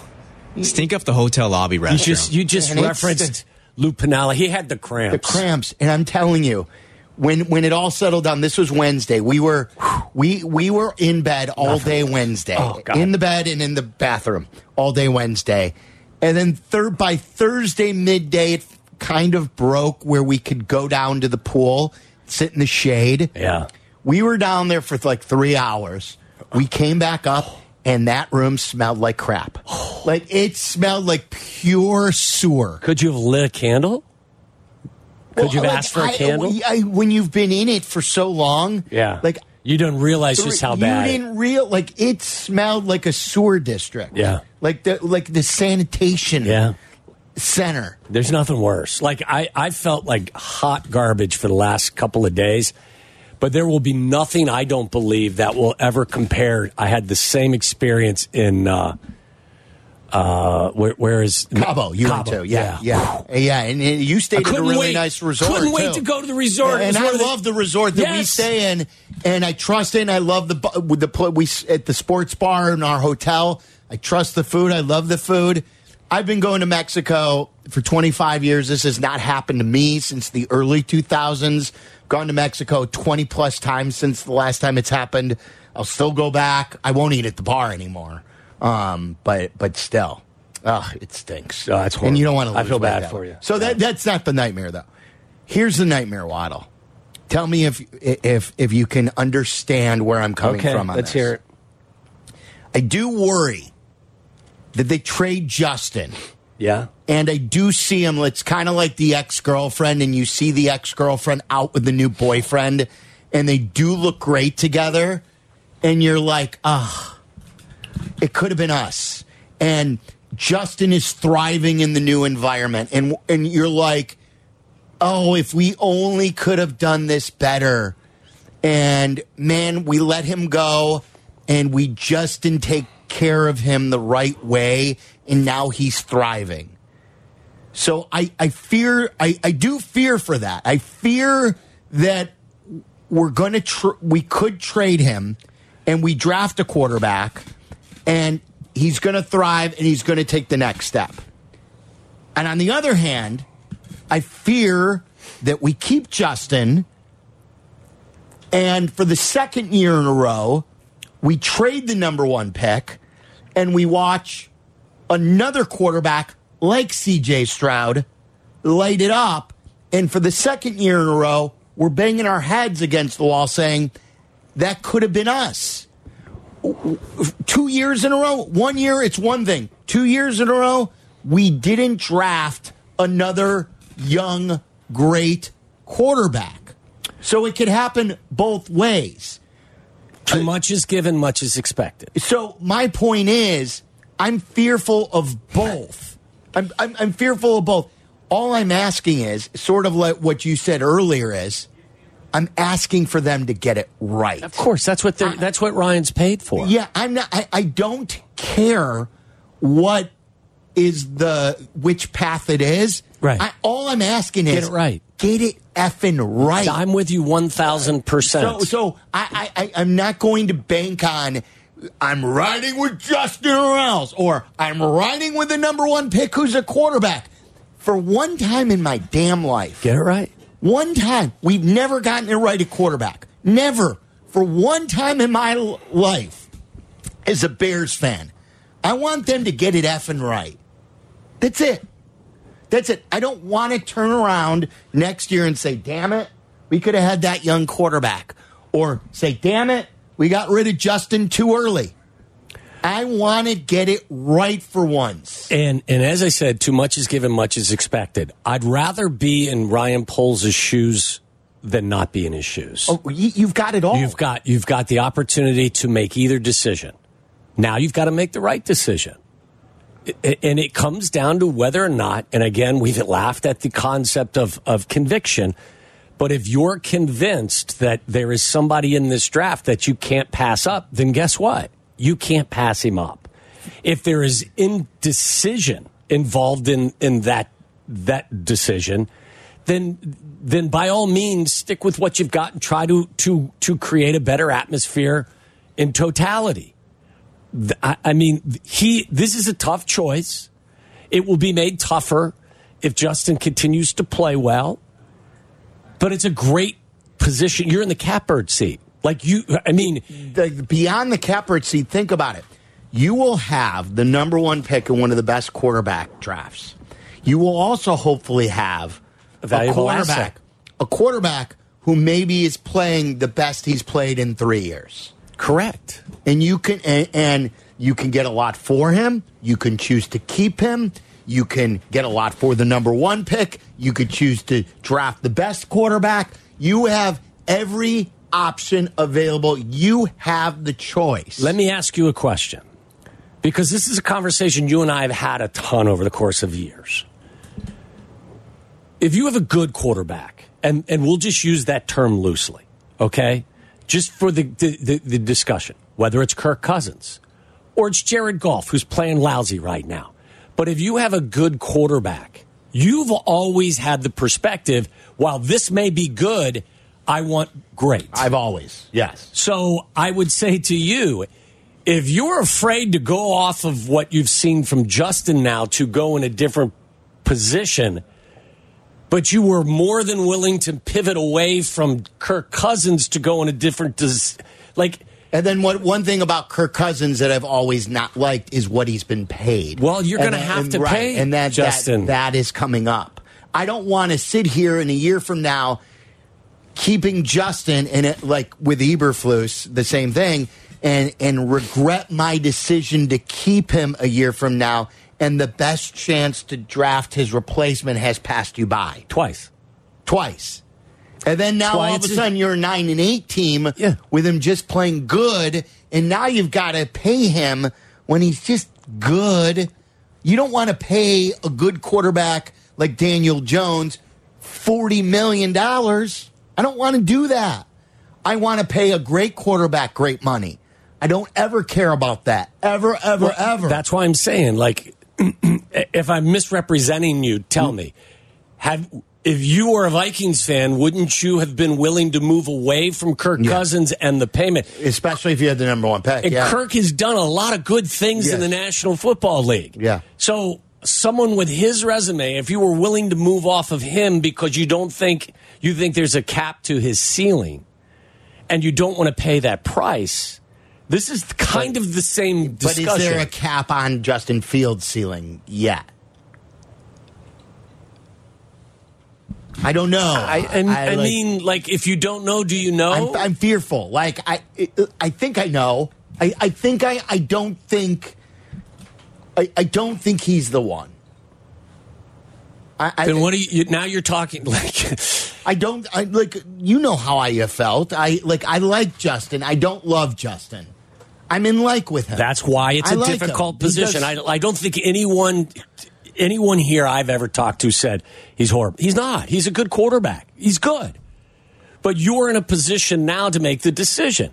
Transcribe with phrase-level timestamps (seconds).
[0.63, 1.93] Stink up the hotel lobby restroom.
[1.93, 3.45] You just you just And it's referenced
[3.77, 4.35] Lou Piniella.
[4.35, 5.13] He had the cramps.
[5.13, 5.33] the cramps.
[5.33, 6.67] cramps and i'm telling you
[7.17, 9.71] when when it all settled down this was wednesday we were
[10.15, 12.97] we we were in bed all day wednesday Oh, God.
[12.99, 15.73] in the bed and in the bathroom all day wednesday
[16.23, 18.67] and then third by thursday midday it
[18.99, 21.95] kind of broke where we could go down to the pool
[22.27, 23.69] sit in the shade Yeah.
[24.05, 26.17] We were down there for like three hours
[26.55, 27.47] we came back up
[27.85, 29.59] and that room smelled like crap
[30.07, 34.05] like it smelled like pure sewer Could you have lit a candle?
[35.35, 36.53] Could you have like, asked for a I- candle?
[36.67, 39.21] I, when you've been in it for so long, Yeah.
[39.23, 41.07] like you don't realize just how bad.
[41.07, 44.17] you didn't real like it smelled like a sewer district.
[44.17, 44.41] Yeah.
[44.61, 46.75] like the like the sanitation yeah.
[47.37, 47.97] center.
[48.11, 49.01] There's nothing worse.
[49.01, 52.75] Like I, I felt like hot garbage for the last couple of days,
[53.43, 56.71] but there will be nothing I don't believe that will ever compare.
[56.79, 58.97] I had the same experience in uh,
[60.13, 64.21] uh, where, where is Cabo, you Cabo, went to, yeah, yeah, yeah, and, and you
[64.21, 65.51] stayed at a really wait- nice resort.
[65.51, 65.95] couldn't wait too.
[65.95, 66.83] to go to the resort.
[66.83, 68.87] And I of the- love the resort that we stay in,
[69.25, 70.03] and I trust it.
[70.03, 73.61] And I love the with the we at the sports bar in our hotel.
[73.91, 74.71] I trust the food.
[74.71, 75.65] I love the food.
[76.13, 78.69] I've been going to Mexico for 25 years.
[78.69, 81.73] This has not happened to me since the early 2000s.
[82.13, 85.39] Gone to Mexico 20 plus times since the last time it's happened.
[85.75, 86.77] I'll still go back.
[86.85, 88.23] I won't eat at the bar anymore.
[88.61, 90.21] Um, but but still,
[90.63, 91.67] ugh, it stinks.
[91.71, 92.53] Oh, that's and you don't want to.
[92.53, 92.67] horrible.
[92.67, 93.29] I feel bad for way.
[93.29, 93.37] you.
[93.41, 94.85] So that that's not the nightmare though.
[95.47, 96.67] Here's the nightmare, Waddle.
[97.31, 100.91] Tell me if if if you can understand where I'm coming Okay, from.
[100.91, 101.23] On let's this.
[101.23, 101.43] hear it.
[102.75, 103.73] I do worry
[104.75, 106.13] that they trade Justin,
[106.63, 106.87] Yeah.
[107.09, 108.19] and I do see him.
[108.19, 111.85] It's kind of like the ex girlfriend, and you see the ex girlfriend out with
[111.85, 112.87] the new boyfriend,
[113.33, 115.25] and they do look great together,
[115.83, 117.19] and you're like, ah,
[118.21, 119.25] it could have been us.
[119.59, 119.99] And
[120.37, 124.17] Justin is thriving in the new environment, and and you're like,
[125.01, 127.97] oh, if we only could have done this better.
[128.63, 131.03] And man, we let him go
[131.49, 134.97] and we just didn't take care of him the right way.
[135.27, 136.77] And now he's thriving.
[137.73, 140.63] So I, I fear, I, I do fear for that.
[140.65, 141.57] I fear
[141.93, 142.33] that
[143.09, 145.37] we're going to, tr- we could trade him
[145.87, 147.43] and we draft a quarterback
[148.07, 148.41] and
[148.75, 151.13] he's going to thrive and he's going to take the next step.
[152.37, 153.45] And on the other hand,
[154.11, 155.05] I fear
[155.43, 156.85] that we keep Justin,
[158.53, 160.65] and for the second year in a row,
[161.21, 162.99] we trade the number one pick,
[163.55, 164.51] and we watch
[165.13, 168.05] another quarterback like CJ Stroud
[168.63, 169.53] light it up.
[169.93, 173.47] And for the second year in a row, we're banging our heads against the wall
[173.47, 173.91] saying,
[174.57, 175.87] that could have been us.
[177.47, 179.69] Two years in a row, one year, it's one thing.
[179.87, 180.93] Two years in a row,
[181.25, 184.61] we didn't draft another young,
[184.93, 185.51] great
[185.85, 186.75] quarterback.
[187.21, 189.41] So it could happen both ways.
[190.25, 192.11] Too much is given, much is expected.
[192.17, 193.83] So my point is,
[194.23, 196.17] I'm fearful of both.
[196.55, 197.91] I'm, I'm, I'm fearful of both.
[198.29, 201.67] All I'm asking is, sort of like what you said earlier, is
[202.33, 204.41] I'm asking for them to get it right.
[204.43, 206.69] Of course, that's what they're, that's what Ryan's paid for.
[206.69, 207.29] Yeah, I'm not.
[207.33, 209.09] I, I don't care
[209.59, 210.11] what
[210.77, 213.03] is the which path it is.
[213.21, 213.41] Right.
[213.41, 215.03] I, all I'm asking is Get it right.
[215.19, 216.69] Get it effing right.
[216.69, 218.63] I'm with you one thousand percent.
[218.63, 221.43] so I, I, I, I'm not going to bank on.
[222.01, 226.63] I'm riding with Justin or or I'm riding with the number one pick who's a
[226.63, 227.29] quarterback.
[227.79, 230.31] For one time in my damn life, Get it right.
[230.61, 233.27] one time, we've never gotten it right at quarterback.
[233.43, 233.99] Never.
[234.29, 235.55] For one time in my
[235.91, 236.49] life,
[237.27, 238.33] as a Bears fan,
[238.85, 240.57] I want them to get it effing right.
[241.41, 241.87] That's it.
[242.71, 243.05] That's it.
[243.13, 246.29] I don't want to turn around next year and say, damn it,
[246.71, 248.35] we could have had that young quarterback.
[248.73, 249.87] Or say, damn it,
[250.23, 251.93] we got rid of Justin too early.
[252.85, 255.51] I want to get it right for once.
[255.51, 258.33] And and as I said, too much is given, much is expected.
[258.47, 261.19] I'd rather be in Ryan Poles' shoes
[261.65, 262.87] than not be in his shoes.
[262.89, 263.97] Oh, you, you've got it all.
[263.97, 266.95] You've got you've got the opportunity to make either decision.
[267.57, 269.17] Now you've got to make the right decision.
[270.23, 274.39] And it comes down to whether or not, and again, we've laughed at the concept
[274.39, 275.57] of, of conviction,
[276.19, 280.67] but if you're convinced that there is somebody in this draft that you can't pass
[280.67, 281.71] up, then guess what?
[281.97, 283.29] You can't pass him up.
[283.83, 287.51] If there is indecision involved in, in that
[287.89, 289.09] that decision,
[289.67, 293.77] then then by all means stick with what you've got and try to to to
[293.77, 295.29] create a better atmosphere
[295.77, 296.75] in totality.
[297.83, 300.49] I, mean, he this is a tough choice.
[301.11, 302.35] It will be made tougher
[302.81, 304.79] if Justin continues to play well.
[306.03, 306.77] But it's a great
[307.19, 307.69] position.
[307.71, 308.81] You're in the catbird seat.
[309.05, 310.03] Like you, I mean,
[310.35, 312.45] the, beyond the catbird seat, think about it.
[312.91, 316.75] You will have the number one pick in one of the best quarterback drafts.
[317.25, 319.01] You will also hopefully have
[319.43, 320.39] A a, valuable quarterback, asset.
[320.81, 325.13] a quarterback who maybe is playing the best he's played in three years.
[325.37, 326.03] correct.
[326.27, 329.23] And you can and, and you can get a lot for him.
[329.41, 330.93] You can choose to keep him.
[331.27, 333.61] You can get a lot for the number one pick.
[333.79, 336.33] You could choose to draft the best quarterback.
[336.59, 339.59] You have every option available.
[339.59, 341.41] You have the choice.
[341.41, 342.63] Let me ask you a question.
[343.43, 346.43] Because this is a conversation you and I have had a ton over the course
[346.43, 347.05] of years.
[349.01, 352.65] If you have a good quarterback, and, and we'll just use that term loosely,
[353.01, 353.45] okay?
[353.89, 357.19] Just for the, the, the, the discussion, whether it's Kirk Cousins
[357.75, 360.12] or it's Jared Goff, who's playing lousy right now.
[360.57, 365.91] But if you have a good quarterback, you've always had the perspective, while this may
[365.91, 366.65] be good,
[367.07, 368.09] I want great.
[368.13, 369.29] I've always, yes.
[369.33, 371.27] So I would say to you,
[371.85, 376.17] if you're afraid to go off of what you've seen from Justin now to go
[376.17, 376.73] in a different
[377.25, 378.05] position,
[379.11, 383.49] but you were more than willing to pivot away from Kirk Cousins to go in
[383.49, 384.43] a different, des-
[384.77, 385.01] like,
[385.33, 385.81] And then what?
[385.81, 389.81] One thing about Kirk Cousins that I've always not liked is what he's been paid.
[389.81, 392.07] Well, you're gonna have and- to right, pay, and that, Justin.
[392.07, 393.21] that that is coming up.
[393.55, 395.81] I don't want to sit here in a year from now
[396.75, 400.49] keeping Justin and it like with Eberflus the same thing
[400.83, 404.89] and and regret my decision to keep him a year from now
[405.21, 409.51] and the best chance to draft his replacement has passed you by twice.
[410.07, 410.63] twice.
[411.25, 413.97] And then now all of a sudden you're a nine and eight team Yeah.
[414.11, 417.71] with him just playing good, and now you've got to pay him
[418.07, 418.69] when he's just
[418.99, 419.71] good.
[420.23, 423.99] You don't want to pay a good quarterback like Daniel Jones
[424.41, 426.31] forty million dollars.
[426.57, 427.67] I don't want to do that.
[428.25, 430.59] I want to pay a great quarterback great money.
[431.01, 432.53] I don't ever care about that.
[432.63, 433.69] Ever, ever, Well, ever.
[433.69, 437.77] That's why I'm saying, like, if I'm misrepresenting you, tell hmm.
[437.77, 437.95] me.
[438.59, 438.89] Have
[439.25, 443.15] if you were a Vikings fan, wouldn't you have been willing to move away from
[443.15, 443.51] Kirk Yeah.
[443.53, 444.67] Cousins and the payment?
[444.83, 446.25] especially if you had the number one pick.
[446.25, 446.49] And yeah.
[446.51, 449.77] Kirk has done a lot of good things in the National Football League.
[449.81, 450.01] Yeah.
[450.17, 454.57] So someone with his resume, if you were willing to move off of him because
[454.57, 457.65] you don't think you think there's a cap to his ceiling,
[458.49, 460.41] and you don't want to pay that price,
[460.89, 463.01] this is kind of the same But discussion.
[463.01, 465.85] is there a cap on Justin Fields' ceiling yet?
[469.63, 469.99] I don't know.
[470.01, 472.93] I, I, I like- mean, like, if you don't know, do you know?
[472.93, 473.91] I'm, I'm fearful.
[473.91, 474.41] Like I,
[475.01, 475.91] I think I know.
[476.21, 478.17] I, I think I, I don't think.
[479.37, 480.91] I, I don't think he's the one.
[482.79, 483.65] I, I, then what are you?
[483.65, 484.99] Now you're talking like.
[485.47, 485.87] I don't.
[485.95, 486.37] I like.
[486.59, 487.93] You know how I have felt.
[487.93, 488.45] I like.
[488.45, 489.43] I like Justin.
[489.43, 490.67] I don't love Justin.
[491.31, 492.19] I'm in like with him.
[492.19, 494.05] That's why it's I a like difficult position.
[494.05, 495.49] I, I don't think anyone
[496.17, 498.03] anyone here I've ever talked to said
[498.35, 498.79] he's horrible.
[498.81, 499.29] He's not.
[499.29, 500.29] He's a good quarterback.
[500.37, 500.99] He's good.
[501.83, 504.33] But you're in a position now to make the decision.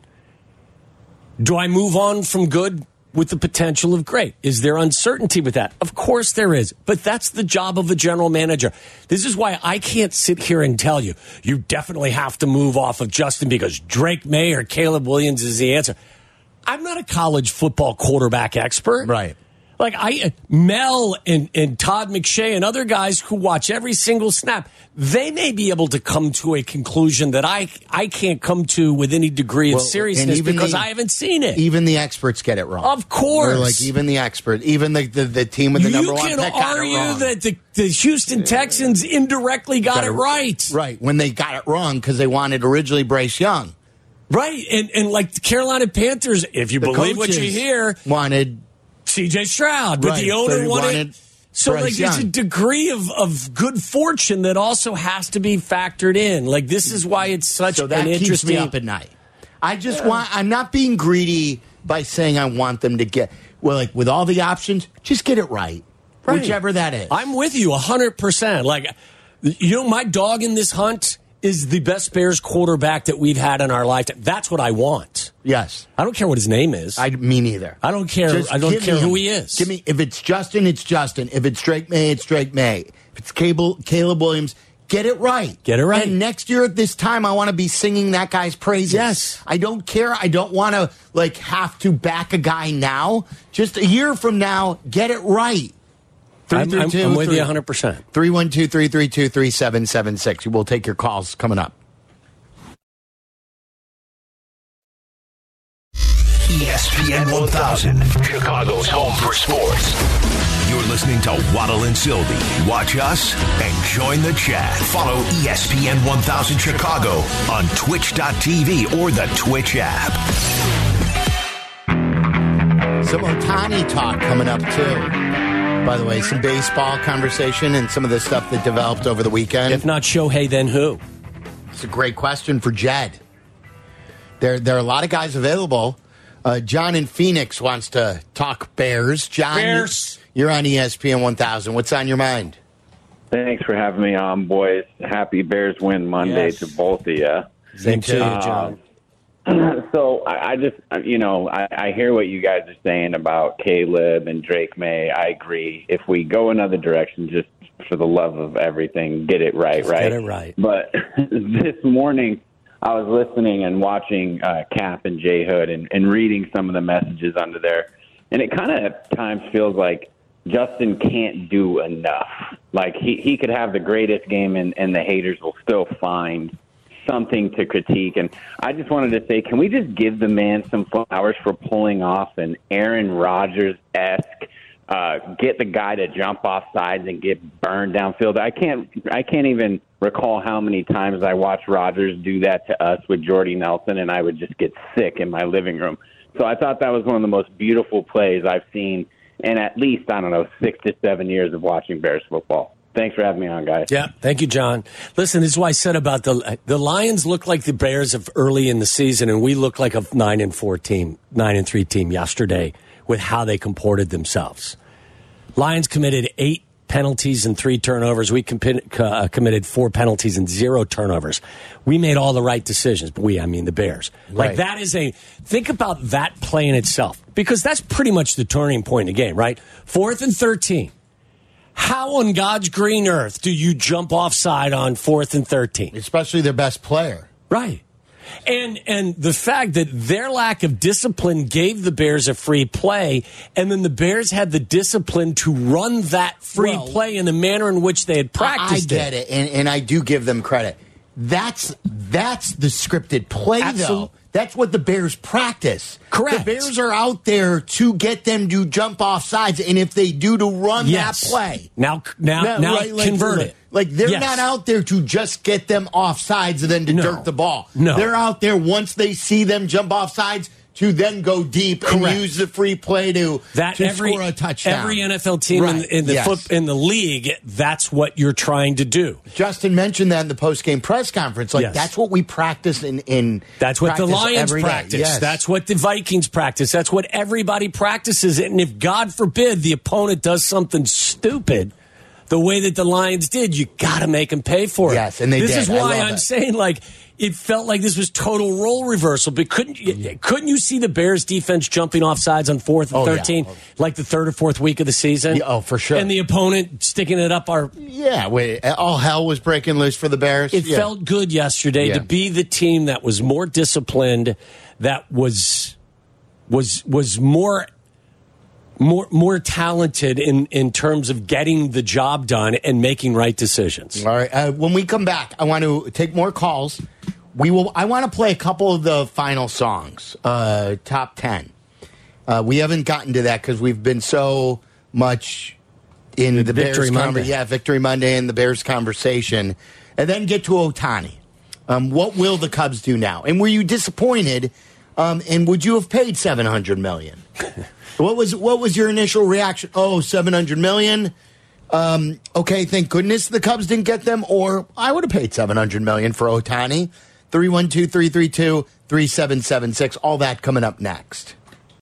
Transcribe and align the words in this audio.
Do 1.41 1.57
I 1.57 1.67
move 1.67 1.95
on 1.95 2.23
from 2.23 2.49
good 2.49 2.86
with 3.13 3.30
the 3.30 3.38
potential 3.38 3.93
of 3.93 4.05
great? 4.05 4.36
Is 4.43 4.61
there 4.61 4.77
uncertainty 4.77 5.41
with 5.41 5.55
that? 5.55 5.73
Of 5.82 5.95
course 5.95 6.34
there 6.34 6.53
is. 6.53 6.73
But 6.86 7.03
that's 7.03 7.30
the 7.30 7.43
job 7.43 7.80
of 7.80 7.89
a 7.89 7.95
general 7.95 8.30
manager. 8.30 8.71
This 9.07 9.25
is 9.25 9.36
why 9.36 9.59
I 9.63 9.80
can't 9.80 10.13
sit 10.13 10.39
here 10.39 10.61
and 10.61 10.77
tell 10.77 11.01
you, 11.01 11.15
you 11.41 11.57
definitely 11.57 12.11
have 12.11 12.38
to 12.39 12.47
move 12.47 12.77
off 12.77 13.01
of 13.01 13.09
Justin 13.09 13.49
because 13.49 13.80
Drake 13.80 14.25
Maye 14.25 14.53
or 14.53 14.63
Caleb 14.63 15.07
Williams 15.07 15.41
is 15.41 15.57
the 15.57 15.75
answer. 15.75 15.95
I'm 16.65 16.84
not 16.84 16.99
a 16.99 17.03
college 17.03 17.51
football 17.51 17.95
quarterback 17.95 18.55
expert. 18.55 19.07
Right. 19.07 19.36
Like 19.80 19.95
I 19.97 20.34
Mel 20.49 21.15
and, 21.25 21.49
and 21.55 21.80
Todd 21.80 22.09
McShay 22.09 22.53
and 22.53 22.65
other 22.65 22.84
guys 22.84 23.21
who 23.21 23.36
watch 23.38 23.71
every 23.71 23.93
single 23.93 24.30
snap, 24.30 24.67
they 24.93 25.32
may 25.32 25.53
be 25.53 25.69
able 25.69 25.88
to 25.88 26.01
come 26.01 26.32
to 26.34 26.55
a 26.55 26.63
conclusion 26.63 27.32
that 27.32 27.45
I 27.45 27.69
I 27.89 28.07
can't 28.07 28.41
come 28.41 28.65
to 28.65 28.93
with 28.93 29.13
any 29.13 29.30
degree 29.30 29.69
of 29.71 29.75
Well, 29.75 29.86
seriousness 29.86 30.41
because 30.41 30.73
the- 30.73 30.77
I 30.80 30.88
haven't 30.88 31.11
seen 31.11 31.43
it. 31.43 31.57
Even 31.57 31.86
the 31.86 31.97
experts 31.97 32.41
get 32.41 32.57
it 32.57 32.65
wrong. 32.65 32.84
Of 32.84 33.07
course. 33.07 33.53
Or 33.53 33.57
like 33.57 33.82
even 33.82 34.05
the 34.05 34.17
expert, 34.17 34.61
even 34.63 34.91
the 34.91 35.07
the, 35.07 35.23
the 35.23 35.45
team 35.45 35.71
with 35.71 35.84
the 35.84 35.89
you 35.91 35.95
number 35.95 36.13
one 36.13 36.27
can 36.27 36.39
pick 36.39 36.53
got 36.53 36.75
it 36.75 36.77
argue 36.77 37.19
that 37.25 37.41
the, 37.41 37.57
the 37.75 37.88
Houston 37.88 38.43
Texans 38.43 39.01
indirectly 39.05 39.80
got, 39.80 40.03
it 40.03 40.11
right. 40.11 40.69
Right 40.73 41.01
when 41.01 41.15
they 41.15 41.32
got 41.32 41.55
it 41.55 41.63
wrong 41.65 42.01
because 42.01 42.17
they 42.17 42.27
wanted 42.27 42.65
originally 42.65 43.03
Bryce 43.03 43.39
Young. 43.39 43.73
Right. 44.30 44.61
And 44.69 44.91
and 44.91 45.09
like 45.09 45.32
the 45.32 45.39
Carolina 45.39 45.88
Panthers, 45.88 46.45
if 46.51 46.73
you 46.73 46.82
The 46.82 46.88
believe 46.88 47.15
what 47.17 47.30
you 47.30 47.49
hear, 47.49 47.95
wanted 48.05 48.61
CJ 49.10 49.45
Stroud, 49.47 50.01
but 50.01 50.12
Right, 50.12 50.22
the 50.22 50.32
owner 50.32 50.62
he 50.62 50.68
wanted, 50.68 50.86
wanted 50.86 51.16
so 51.51 51.72
Bryce 51.72 51.84
like 51.84 51.93
there's 51.95 52.18
a 52.20 52.24
degree 52.24 52.89
of, 52.91 53.10
of 53.12 53.53
good 53.53 53.82
fortune 53.82 54.43
that 54.43 54.55
also 54.55 54.93
has 54.93 55.30
to 55.32 55.39
be 55.39 55.57
factored 55.57 56.16
in. 56.16 56.45
Like 56.45 56.68
this 56.68 56.91
is 56.91 57.05
why 57.05 57.28
it's 57.28 57.47
such 57.47 57.76
so 57.78 57.88
that 57.88 58.01
an 58.01 58.05
keeps 58.05 58.22
interesting 58.22 58.55
me 58.55 58.57
up 58.57 58.76
at 58.76 58.84
night. 58.84 59.10
I 59.62 59.76
just 59.76 60.05
want. 60.05 60.34
I'm 60.36 60.47
not 60.47 60.72
being 60.72 60.95
greedy 60.95 61.62
by 61.84 62.03
saying 62.03 62.38
I 62.38 62.45
want 62.45 62.82
them 62.82 62.99
to 62.99 63.05
get 63.05 63.32
well. 63.62 63.76
Like 63.76 63.93
with 63.93 64.07
all 64.07 64.26
the 64.26 64.41
options, 64.41 64.88
just 65.03 65.26
get 65.26 65.38
it 65.38 65.49
right, 65.49 65.84
Right. 66.26 66.39
whichever 66.39 66.72
that 66.72 66.93
is. 66.93 67.07
I'm 67.12 67.34
with 67.36 67.55
you 67.55 67.70
100%. 67.72 68.64
Like, 68.64 68.88
you 69.41 69.72
know, 69.72 69.88
my 69.88 70.03
dog 70.03 70.43
in 70.43 70.53
this 70.55 70.72
hunt 70.72 71.18
is 71.41 71.67
the 71.69 71.79
best 71.79 72.13
Bears 72.13 72.39
quarterback 72.39 73.05
that 73.05 73.17
we've 73.17 73.37
had 73.37 73.61
in 73.61 73.71
our 73.71 73.85
lifetime. 73.85 74.17
That's 74.21 74.51
what 74.51 74.59
I 74.59 74.71
want. 74.71 75.31
yes, 75.43 75.87
I 75.97 76.03
don't 76.03 76.15
care 76.15 76.27
what 76.27 76.37
his 76.37 76.47
name 76.47 76.73
is. 76.73 76.97
I 76.99 77.09
me 77.11 77.41
neither. 77.41 77.77
I 77.81 77.91
don't 77.91 78.09
care. 78.09 78.29
Just 78.29 78.51
I 78.53 78.57
don't 78.57 78.79
care 78.81 78.97
who 78.97 79.15
he 79.15 79.29
is. 79.29 79.55
Give 79.55 79.67
me 79.67 79.83
if 79.85 79.99
it's 79.99 80.21
Justin, 80.21 80.67
it's 80.67 80.83
Justin. 80.83 81.29
If 81.31 81.45
it's 81.45 81.61
Drake 81.61 81.89
Maye, 81.89 82.11
it's 82.11 82.25
Drake 82.25 82.53
Maye. 82.53 82.85
If 83.13 83.19
it's 83.19 83.31
Cable, 83.31 83.79
Caleb 83.85 84.21
Williams, 84.21 84.55
get 84.87 85.05
it 85.05 85.17
right. 85.19 85.61
Get 85.63 85.79
it 85.79 85.85
right. 85.85 86.03
And 86.07 86.19
next 86.19 86.49
year 86.49 86.63
at 86.65 86.75
this 86.75 86.95
time, 86.95 87.25
I 87.25 87.31
want 87.33 87.49
to 87.49 87.55
be 87.55 87.67
singing 87.67 88.11
that 88.11 88.31
guy's 88.31 88.55
praises. 88.55 88.93
Yes. 88.93 89.41
I 89.47 89.57
don't 89.57 89.85
care. 89.85 90.13
I 90.13 90.27
don't 90.27 90.51
want 90.51 90.75
to 90.75 90.91
like 91.13 91.37
have 91.37 91.77
to 91.79 91.91
back 91.91 92.33
a 92.33 92.37
guy 92.37 92.71
now. 92.71 93.25
Just 93.51 93.77
a 93.77 93.85
year 93.85 94.15
from 94.15 94.39
now, 94.39 94.79
get 94.89 95.09
it 95.11 95.19
right. 95.19 95.73
I'm, 96.51 96.73
I'm- 96.73 96.89
I'm 96.93 97.15
with 97.15 97.31
you 97.31 97.41
100%. 97.41 98.03
312 98.13 98.71
332 98.71 99.29
3776. 99.29 100.47
We'll 100.47 100.65
take 100.65 100.85
your 100.85 100.95
calls 100.95 101.35
coming 101.35 101.57
up. 101.59 101.73
ESPN 106.49 107.31
1000, 107.31 108.01
Chicago's 108.23 108.87
home 108.87 109.13
for 109.17 109.33
sports. 109.33 109.93
You're 110.69 110.81
listening 110.83 111.21
to 111.21 111.31
Waddle 111.55 111.83
and 111.83 111.95
Silvy. 111.95 112.35
Watch 112.67 112.95
us 112.97 113.35
and 113.61 113.85
join 113.85 114.21
the 114.21 114.33
chat. 114.33 114.75
Follow 114.77 115.21
ESPN 115.41 116.03
1000 116.07 116.57
Chicago 116.57 117.19
on 117.51 117.65
twitch.tv 117.75 118.97
or 118.99 119.11
the 119.11 119.25
Twitch 119.35 119.75
app. 119.79 120.11
Some 123.05 123.21
Ohtani 123.21 123.87
talk 123.89 124.19
coming 124.19 124.47
up, 124.47 124.59
too. 124.61 125.18
By 125.89 125.97
the 125.97 126.05
way, 126.05 126.21
some 126.21 126.39
baseball 126.39 126.99
conversation 126.99 127.73
and 127.73 127.89
some 127.89 128.03
of 128.05 128.11
the 128.11 128.19
stuff 128.19 128.51
that 128.51 128.63
developed 128.63 129.07
over 129.07 129.23
the 129.23 129.29
weekend. 129.31 129.73
If 129.73 129.85
not 129.85 130.03
Shohei, 130.03 130.47
then 130.47 130.67
who? 130.67 130.99
It's 131.71 131.83
a 131.83 131.87
great 131.87 132.15
question 132.15 132.59
for 132.59 132.69
Jed. 132.71 133.19
There, 134.39 134.59
there 134.59 134.75
are 134.75 134.79
a 134.79 134.83
lot 134.83 135.03
of 135.03 135.09
guys 135.09 135.35
available. 135.35 135.97
Uh, 136.45 136.59
John 136.59 136.93
in 136.93 137.07
Phoenix 137.07 137.59
wants 137.59 137.89
to 137.89 138.21
talk 138.35 138.75
Bears. 138.75 139.27
John, 139.27 139.55
Bears. 139.55 140.19
you're 140.35 140.51
on 140.51 140.63
ESPN 140.65 141.23
1000. 141.23 141.73
What's 141.73 141.91
on 141.91 142.07
your 142.07 142.17
mind? 142.17 142.59
Thanks 143.31 143.63
for 143.63 143.73
having 143.75 144.03
me 144.03 144.13
on, 144.13 144.45
boys. 144.45 144.83
Happy 145.01 145.41
Bears 145.41 145.77
win 145.81 146.05
Monday 146.05 146.49
Yes. 146.49 146.59
to 146.59 146.67
both 146.67 147.01
of 147.07 147.17
you. 147.17 147.43
Same 147.77 147.99
to 148.01 148.15
you, 148.15 148.21
Uh, 148.23 148.41
John. 148.41 148.79
so 149.93 150.23
I, 150.25 150.51
I 150.51 150.55
just, 150.55 150.75
you 151.05 151.17
know, 151.17 151.49
I, 151.49 151.67
I 151.71 151.91
hear 151.91 152.13
what 152.13 152.27
you 152.27 152.41
guys 152.41 152.61
are 152.67 152.75
saying 152.83 153.15
about 153.15 153.59
Caleb 153.59 154.27
and 154.27 154.43
Drake 154.43 154.77
Maye. 154.77 155.09
I 155.09 155.27
agree. 155.27 155.85
If 155.89 156.01
we 156.07 156.23
go 156.23 156.49
another 156.49 156.77
direction, 156.77 157.29
just 157.29 157.47
for 157.87 157.95
the 157.95 158.05
love 158.05 158.37
of 158.37 158.57
everything, 158.57 159.25
get 159.25 159.41
it 159.41 159.55
right, 159.55 159.79
Just 159.79 159.91
right? 159.91 160.03
get 160.03 160.13
it 160.13 160.25
right. 160.25 160.53
But 160.57 160.93
this 161.17 161.75
morning, 161.83 162.41
I 162.81 162.93
was 162.93 163.07
listening 163.07 163.63
and 163.63 163.81
watching 163.81 164.41
uh, 164.41 164.63
Kap 164.77 165.05
and 165.05 165.19
Jay 165.19 165.45
Hood 165.45 165.69
and, 165.69 165.87
and 165.91 166.11
reading 166.11 166.49
some 166.55 166.69
of 166.69 166.73
the 166.73 166.81
messages 166.81 167.35
under 167.41 167.59
there, 167.59 167.87
and 168.31 168.41
it 168.41 168.55
kind 168.55 168.71
of 168.71 168.83
at 168.83 169.11
times 169.11 169.41
feels 169.51 169.75
like 169.75 170.11
Justin 170.47 170.97
can't 170.99 171.49
do 171.49 171.79
enough. 171.79 172.27
Like 172.71 172.95
he 172.95 173.19
he 173.21 173.37
could 173.37 173.49
have 173.49 173.73
the 173.73 173.79
greatest 173.79 174.29
game, 174.29 174.55
and, 174.55 174.73
and 174.77 174.95
the 174.95 175.01
haters 175.01 175.39
will 175.41 175.55
still 175.63 175.87
find 175.99 176.57
something 177.10 177.51
to 177.51 177.66
critique. 177.66 178.18
And 178.18 178.30
I 178.60 178.74
just 178.74 178.89
wanted 178.89 179.20
to 179.20 179.28
say, 179.28 179.41
can 179.41 179.57
we 179.57 179.68
just 179.68 179.93
give 179.95 180.20
the 180.20 180.28
man 180.28 180.68
some 180.70 180.86
flowers 180.86 181.36
for 181.43 181.53
pulling 181.53 182.03
off 182.03 182.38
an 182.38 182.57
Aaron 182.70 183.12
Rodgers 183.12 183.76
esque? 183.93 184.26
Uh, 184.88 185.20
get 185.39 185.57
the 185.60 185.66
guy 185.66 185.95
to 185.95 186.07
jump 186.07 186.43
off 186.45 186.64
sides 186.76 187.07
and 187.07 187.22
get 187.22 187.62
burned 187.62 187.93
downfield. 187.93 188.39
I 188.39 188.49
can't. 188.49 188.89
I 189.12 189.22
can't 189.22 189.45
even 189.45 189.80
recall 190.01 190.41
how 190.43 190.60
many 190.60 190.84
times 190.84 191.22
I 191.22 191.36
watched 191.36 191.68
Rodgers 191.68 192.18
do 192.24 192.39
that 192.39 192.66
to 192.68 192.84
us 192.84 192.99
with 193.07 193.22
Jordy 193.22 193.53
Nelson, 193.53 193.99
and 193.99 194.10
I 194.10 194.24
would 194.24 194.39
just 194.39 194.57
get 194.57 194.74
sick 194.97 195.18
in 195.18 195.30
my 195.30 195.43
living 195.43 195.78
room. 195.78 195.99
So 196.39 196.45
I 196.45 196.55
thought 196.55 196.80
that 196.80 196.89
was 196.89 197.03
one 197.05 197.16
of 197.16 197.22
the 197.22 197.28
most 197.28 197.55
beautiful 197.55 198.01
plays 198.01 198.43
I've 198.47 198.64
seen 198.74 199.05
in 199.43 199.57
at 199.57 199.78
least 199.78 200.12
I 200.12 200.22
don't 200.22 200.32
know 200.32 200.47
six 200.62 200.78
to 200.86 200.95
seven 201.03 201.30
years 201.30 201.53
of 201.53 201.62
watching 201.62 202.01
Bears 202.01 202.24
football. 202.30 202.76
Thanks 202.95 203.15
for 203.15 203.23
having 203.23 203.39
me 203.39 203.47
on, 203.47 203.65
guys. 203.65 203.87
Yeah, 203.91 204.09
thank 204.19 204.41
you, 204.41 204.47
John. 204.47 204.83
Listen, 205.15 205.41
this 205.41 205.51
is 205.51 205.57
why 205.57 205.69
I 205.69 205.73
said 205.73 205.95
about 205.95 206.23
the 206.23 206.57
the 206.65 206.77
Lions 206.77 207.25
look 207.25 207.45
like 207.45 207.63
the 207.63 207.73
Bears 207.73 208.13
of 208.13 208.29
early 208.35 208.69
in 208.69 208.79
the 208.79 208.85
season, 208.85 209.29
and 209.29 209.41
we 209.41 209.55
look 209.55 209.79
like 209.79 209.95
a 209.95 210.03
nine 210.13 210.41
and 210.41 210.53
four 210.53 210.77
team, 210.77 211.17
nine 211.31 211.55
and 211.55 211.67
three 211.67 211.85
team 211.85 212.11
yesterday 212.11 212.73
with 213.07 213.19
how 213.19 213.45
they 213.45 213.57
comported 213.57 214.09
themselves. 214.09 214.75
Lions 215.55 215.87
committed 215.87 216.29
eight 216.37 216.63
penalties 216.87 217.45
and 217.45 217.57
three 217.57 217.77
turnovers. 217.77 218.31
We 218.31 218.43
compi- 218.43 218.99
uh, 218.99 219.27
committed 219.27 219.65
four 219.65 219.89
penalties 219.89 220.37
and 220.37 220.49
zero 220.49 220.83
turnovers. 220.83 221.39
We 221.85 221.97
made 221.97 222.17
all 222.17 222.33
the 222.33 222.41
right 222.41 222.63
decisions. 222.63 223.11
But 223.11 223.21
we, 223.21 223.39
I 223.39 223.45
mean 223.45 223.65
the 223.65 223.71
Bears. 223.71 224.11
Like 224.31 224.57
that 224.57 224.79
is 224.79 224.95
a 224.95 225.11
think 225.11 225.69
about 225.69 226.01
that 226.09 226.39
play 226.41 226.67
in 226.67 226.75
itself 226.75 227.21
because 227.35 227.61
that's 227.61 227.81
pretty 227.81 228.11
much 228.11 228.35
the 228.35 228.45
turning 228.45 228.83
point 228.83 229.07
in 229.07 229.15
the 229.15 229.17
game, 229.17 229.35
right? 229.35 229.59
Fourth 229.85 230.21
and 230.21 230.35
thirteen. 230.35 230.91
How 231.74 232.17
on 232.17 232.34
God's 232.34 232.70
green 232.70 233.07
earth 233.07 233.41
do 233.41 233.51
you 233.51 233.74
jump 233.74 234.11
offside 234.11 234.74
on 234.74 234.95
fourth 234.95 235.34
and 235.34 235.47
13? 235.47 235.95
Especially 235.95 236.41
their 236.41 236.53
best 236.53 236.84
player. 236.84 237.30
Right. 237.49 237.82
And 238.45 238.80
and 238.86 239.15
the 239.15 239.34
fact 239.34 239.74
that 239.74 239.88
their 239.91 240.30
lack 240.30 240.61
of 240.63 240.80
discipline 240.80 241.45
gave 241.45 241.84
the 241.84 241.91
Bears 241.91 242.28
a 242.28 242.36
free 242.36 242.65
play, 242.65 243.24
and 243.55 243.72
then 243.72 243.82
the 243.82 243.89
Bears 243.89 244.30
had 244.30 244.51
the 244.51 244.59
discipline 244.59 245.34
to 245.36 245.51
run 245.51 246.01
that 246.03 246.43
free 246.43 246.72
Well, 246.72 246.88
play 246.89 247.15
in 247.15 247.26
the 247.26 247.34
manner 247.34 247.70
in 247.70 247.82
which 247.82 248.05
they 248.05 248.17
had 248.17 248.32
practiced. 248.32 248.91
I 248.91 248.95
get 248.95 249.13
it, 249.13 249.30
and, 249.32 249.49
and 249.49 249.67
I 249.70 249.80
do 249.80 250.03
give 250.03 250.26
them 250.26 250.43
credit. 250.43 250.78
That's 251.17 251.76
that's 251.84 252.53
the 252.53 252.67
scripted 252.67 253.30
play, 253.30 253.61
Absol- 253.61 253.88
though. 253.88 254.11
That's 254.32 254.55
what 254.55 254.71
the 254.71 254.77
Bears 254.80 255.15
practice. 255.15 255.97
Correct. 256.11 256.39
The 256.39 256.43
Bears 256.43 256.77
are 256.77 256.91
out 256.93 257.25
there 257.25 257.61
to 257.61 257.93
get 257.95 258.25
them 258.25 258.47
to 258.49 258.65
jump 258.65 259.01
off 259.01 259.25
sides, 259.25 259.59
and 259.59 259.77
if 259.77 259.93
they 259.95 260.11
do, 260.11 260.38
to 260.38 260.45
run 260.45 260.88
Yes. 260.88 261.21
that 261.21 261.30
play. 261.30 261.71
Now, 261.75 262.03
now, 262.19 262.57
now, 262.59 262.75
right, 262.75 262.95
convert 262.95 263.38
like, 263.39 263.47
it. 263.47 263.55
Like 263.71 263.89
they're 263.89 264.09
Yes. 264.09 264.21
not 264.21 264.39
out 264.39 264.65
there 264.65 264.82
to 264.84 265.01
just 265.01 265.43
get 265.43 265.67
them 265.67 265.89
off 265.93 266.19
sides 266.21 266.61
and 266.63 266.71
then 266.71 266.86
to 266.88 266.93
No. 266.93 267.01
dirt 267.03 267.25
the 267.25 267.32
ball. 267.34 267.69
No. 267.73 267.95
They're 267.97 268.15
out 268.15 268.41
there 268.41 268.57
once 268.57 268.93
they 268.93 269.13
see 269.13 269.43
them 269.43 269.67
jump 269.67 269.91
off 269.91 270.13
sides 270.13 270.49
to 270.80 270.91
then 270.91 271.21
go 271.21 271.43
deep 271.43 271.84
and 271.89 272.01
use 272.19 272.36
the 272.38 272.47
free 272.47 272.75
play 272.75 273.13
to, 273.13 273.41
that 273.55 273.75
to 273.75 273.86
every 273.86 274.11
score 274.13 274.23
a 274.23 274.32
touchdown. 274.32 274.73
every 274.80 274.97
NFL 274.97 275.41
team 275.41 275.63
in, 275.63 275.75
Right, 275.77 275.89
in 275.89 276.05
the 276.05 276.13
yes. 276.13 276.25
foot, 276.25 276.51
in 276.51 276.65
the 276.65 276.73
league, 276.75 277.30
that's 277.43 277.91
what 277.91 278.17
you're 278.17 278.34
trying 278.34 278.75
to 278.75 278.86
do. 278.86 279.19
Justin 279.36 279.75
mentioned 279.75 280.11
that 280.11 280.21
in 280.21 280.27
the 280.30 280.36
post 280.36 280.63
game 280.63 280.82
press 280.82 281.11
conference. 281.11 281.53
Like 281.53 281.63
Yes. 281.63 281.73
that's 281.75 281.97
what 281.97 282.09
we 282.09 282.23
practice 282.23 282.82
in. 282.84 282.99
in 282.99 283.43
That's 283.59 283.82
what 283.82 283.97
the 283.97 284.05
Lions 284.05 284.51
practice. 284.51 284.99
Yes. 284.99 285.19
That's 285.19 285.47
what 285.47 285.67
the 285.67 285.75
Vikings 285.75 286.27
practice. 286.27 286.71
That's 286.71 286.91
what 286.91 287.05
everybody 287.09 287.67
practices. 287.69 288.39
And 288.39 288.59
if 288.61 288.80
God 288.80 289.13
forbid 289.13 289.61
the 289.61 289.73
opponent 289.73 290.21
does 290.21 290.45
something 290.45 290.86
stupid, 290.86 291.73
the 292.27 292.39
way 292.39 292.61
that 292.61 292.75
the 292.75 292.86
Lions 292.86 293.27
did, 293.27 293.57
you 293.57 293.65
got 293.77 293.99
to 293.99 294.07
make 294.07 294.30
them 294.30 294.43
pay 294.43 294.67
for 294.67 294.91
it. 294.91 294.95
Yes, 294.95 295.19
and 295.19 295.34
they 295.34 295.41
This 295.41 295.51
did. 295.51 295.59
is 295.63 295.69
why 295.69 295.97
I'm 295.99 296.17
saying 296.17 296.53
like 296.53 296.80
it 297.20 297.36
felt 297.36 297.67
like 297.67 297.82
this 297.82 297.97
was 297.97 298.09
total 298.09 298.57
role 298.63 298.86
reversal. 298.86 299.32
But 299.34 299.49
couldn't 299.49 299.80
you, 299.80 300.17
couldn't 300.22 300.47
you 300.47 300.57
see 300.57 300.80
the 300.80 300.88
Bears 300.89 301.26
defense 301.26 301.67
jumping 301.67 302.01
off 302.01 302.17
sides 302.17 302.49
on 302.49 302.59
fourth 302.59 302.91
and 302.93 302.97
Oh, 303.01 303.05
yeah. 303.05 303.15
thirteen, 303.17 303.45
oh, 303.47 303.55
like 303.78 303.95
the 303.95 304.03
third 304.05 304.28
or 304.30 304.32
fourth 304.32 304.59
week 304.59 304.80
of 304.80 304.86
the 304.86 304.91
season? 304.93 305.36
Yeah, 305.36 305.43
oh, 305.45 305.61
for 305.61 305.78
sure. 305.78 305.97
And 305.97 306.09
the 306.09 306.20
opponent 306.20 306.82
sticking 306.82 307.20
it 307.20 307.32
up 307.32 307.49
our 307.49 307.70
yeah. 307.78 308.28
Wait, 308.28 308.63
all 308.65 308.97
hell 308.97 309.26
was 309.26 309.39
breaking 309.39 309.76
loose 309.76 309.97
for 309.97 310.07
the 310.07 310.17
Bears. 310.17 310.53
it 310.53 310.65
Yeah. 310.65 310.78
felt 310.78 311.03
good 311.05 311.32
yesterday 311.34 311.89
Yeah. 311.89 311.95
to 311.95 312.01
be 312.01 312.30
the 312.30 312.43
team 312.45 312.86
that 312.86 313.03
was 313.03 313.22
more 313.22 313.45
disciplined, 313.45 314.36
that 314.80 315.11
was 315.11 315.76
was 316.49 316.84
was 316.86 317.20
more 317.20 317.67
more 318.80 319.07
more 319.11 319.39
talented 319.39 320.17
in 320.17 320.45
in 320.47 320.71
terms 320.71 321.09
of 321.09 321.27
getting 321.27 321.71
the 321.71 321.82
job 321.82 322.25
done 322.25 322.55
and 322.55 322.82
making 322.82 323.13
right 323.13 323.36
decisions. 323.36 324.05
All 324.05 324.15
right. 324.15 324.34
Uh, 324.34 324.51
when 324.53 324.73
we 324.73 324.86
come 324.86 325.05
back, 325.05 325.34
I 325.38 325.43
want 325.43 325.63
to 325.63 325.91
take 325.91 326.15
more 326.15 326.32
calls. 326.32 326.82
We 327.36 327.51
will. 327.51 327.71
I 327.75 327.86
want 327.86 328.09
to 328.09 328.15
play 328.15 328.32
a 328.32 328.36
couple 328.36 328.73
of 328.73 328.84
the 328.84 329.05
final 329.05 329.47
songs, 329.47 330.15
uh, 330.23 330.77
top 330.86 331.15
ten. 331.15 331.51
Uh, 332.27 332.41
we 332.45 332.57
haven't 332.57 332.84
gotten 332.84 333.13
to 333.13 333.23
that 333.23 333.41
because 333.41 333.59
we've 333.59 333.82
been 333.82 334.01
so 334.01 334.61
much 334.93 335.57
in 336.17 336.36
the, 336.36 336.43
Victory 336.53 336.63
Bears 336.63 336.91
Monday. 336.91 337.21
conver- 337.23 337.27
yeah, 337.27 337.43
Victory 337.43 337.80
Monday 337.80 338.17
and 338.17 338.27
the 338.27 338.34
Bears 338.34 338.63
conversation, 338.63 339.55
and 339.97 340.09
then 340.09 340.25
get 340.25 340.43
to 340.45 340.51
Ohtani. 340.51 341.13
Um, 341.67 341.91
what 341.91 342.15
will 342.15 342.38
the 342.38 342.49
Cubs 342.49 342.82
do 342.82 342.97
now? 342.97 343.23
And 343.23 343.39
were 343.39 343.47
you 343.47 343.63
disappointed? 343.63 344.51
Um, 344.97 345.21
and 345.30 345.47
would 345.47 345.63
you 345.63 345.75
have 345.75 345.88
paid 345.88 346.17
seven 346.17 346.45
hundred 346.45 346.77
million? 346.80 347.23
what 348.03 348.15
was 348.15 348.35
what 348.35 348.59
was 348.59 348.77
your 348.77 348.89
initial 348.89 349.25
reaction? 349.25 349.69
Oh, 349.75 349.99
700 350.01 350.57
million. 350.57 351.13
Um, 351.71 352.19
okay, 352.35 352.65
thank 352.65 352.89
goodness 352.89 353.27
the 353.27 353.39
Cubs 353.39 353.67
didn't 353.67 353.85
get 353.85 354.03
them, 354.03 354.25
or 354.27 354.65
I 354.75 354.91
would 354.91 355.03
have 355.03 355.11
paid 355.11 355.33
700 355.33 355.81
million 355.81 356.13
for 356.13 356.27
Ohtani. 356.27 356.89
312 357.31 357.91
332 357.91 358.65
3776. 358.87 359.97
All 359.97 360.17
that 360.17 360.41
coming 360.41 360.63
up 360.63 360.79
next. 360.79 361.35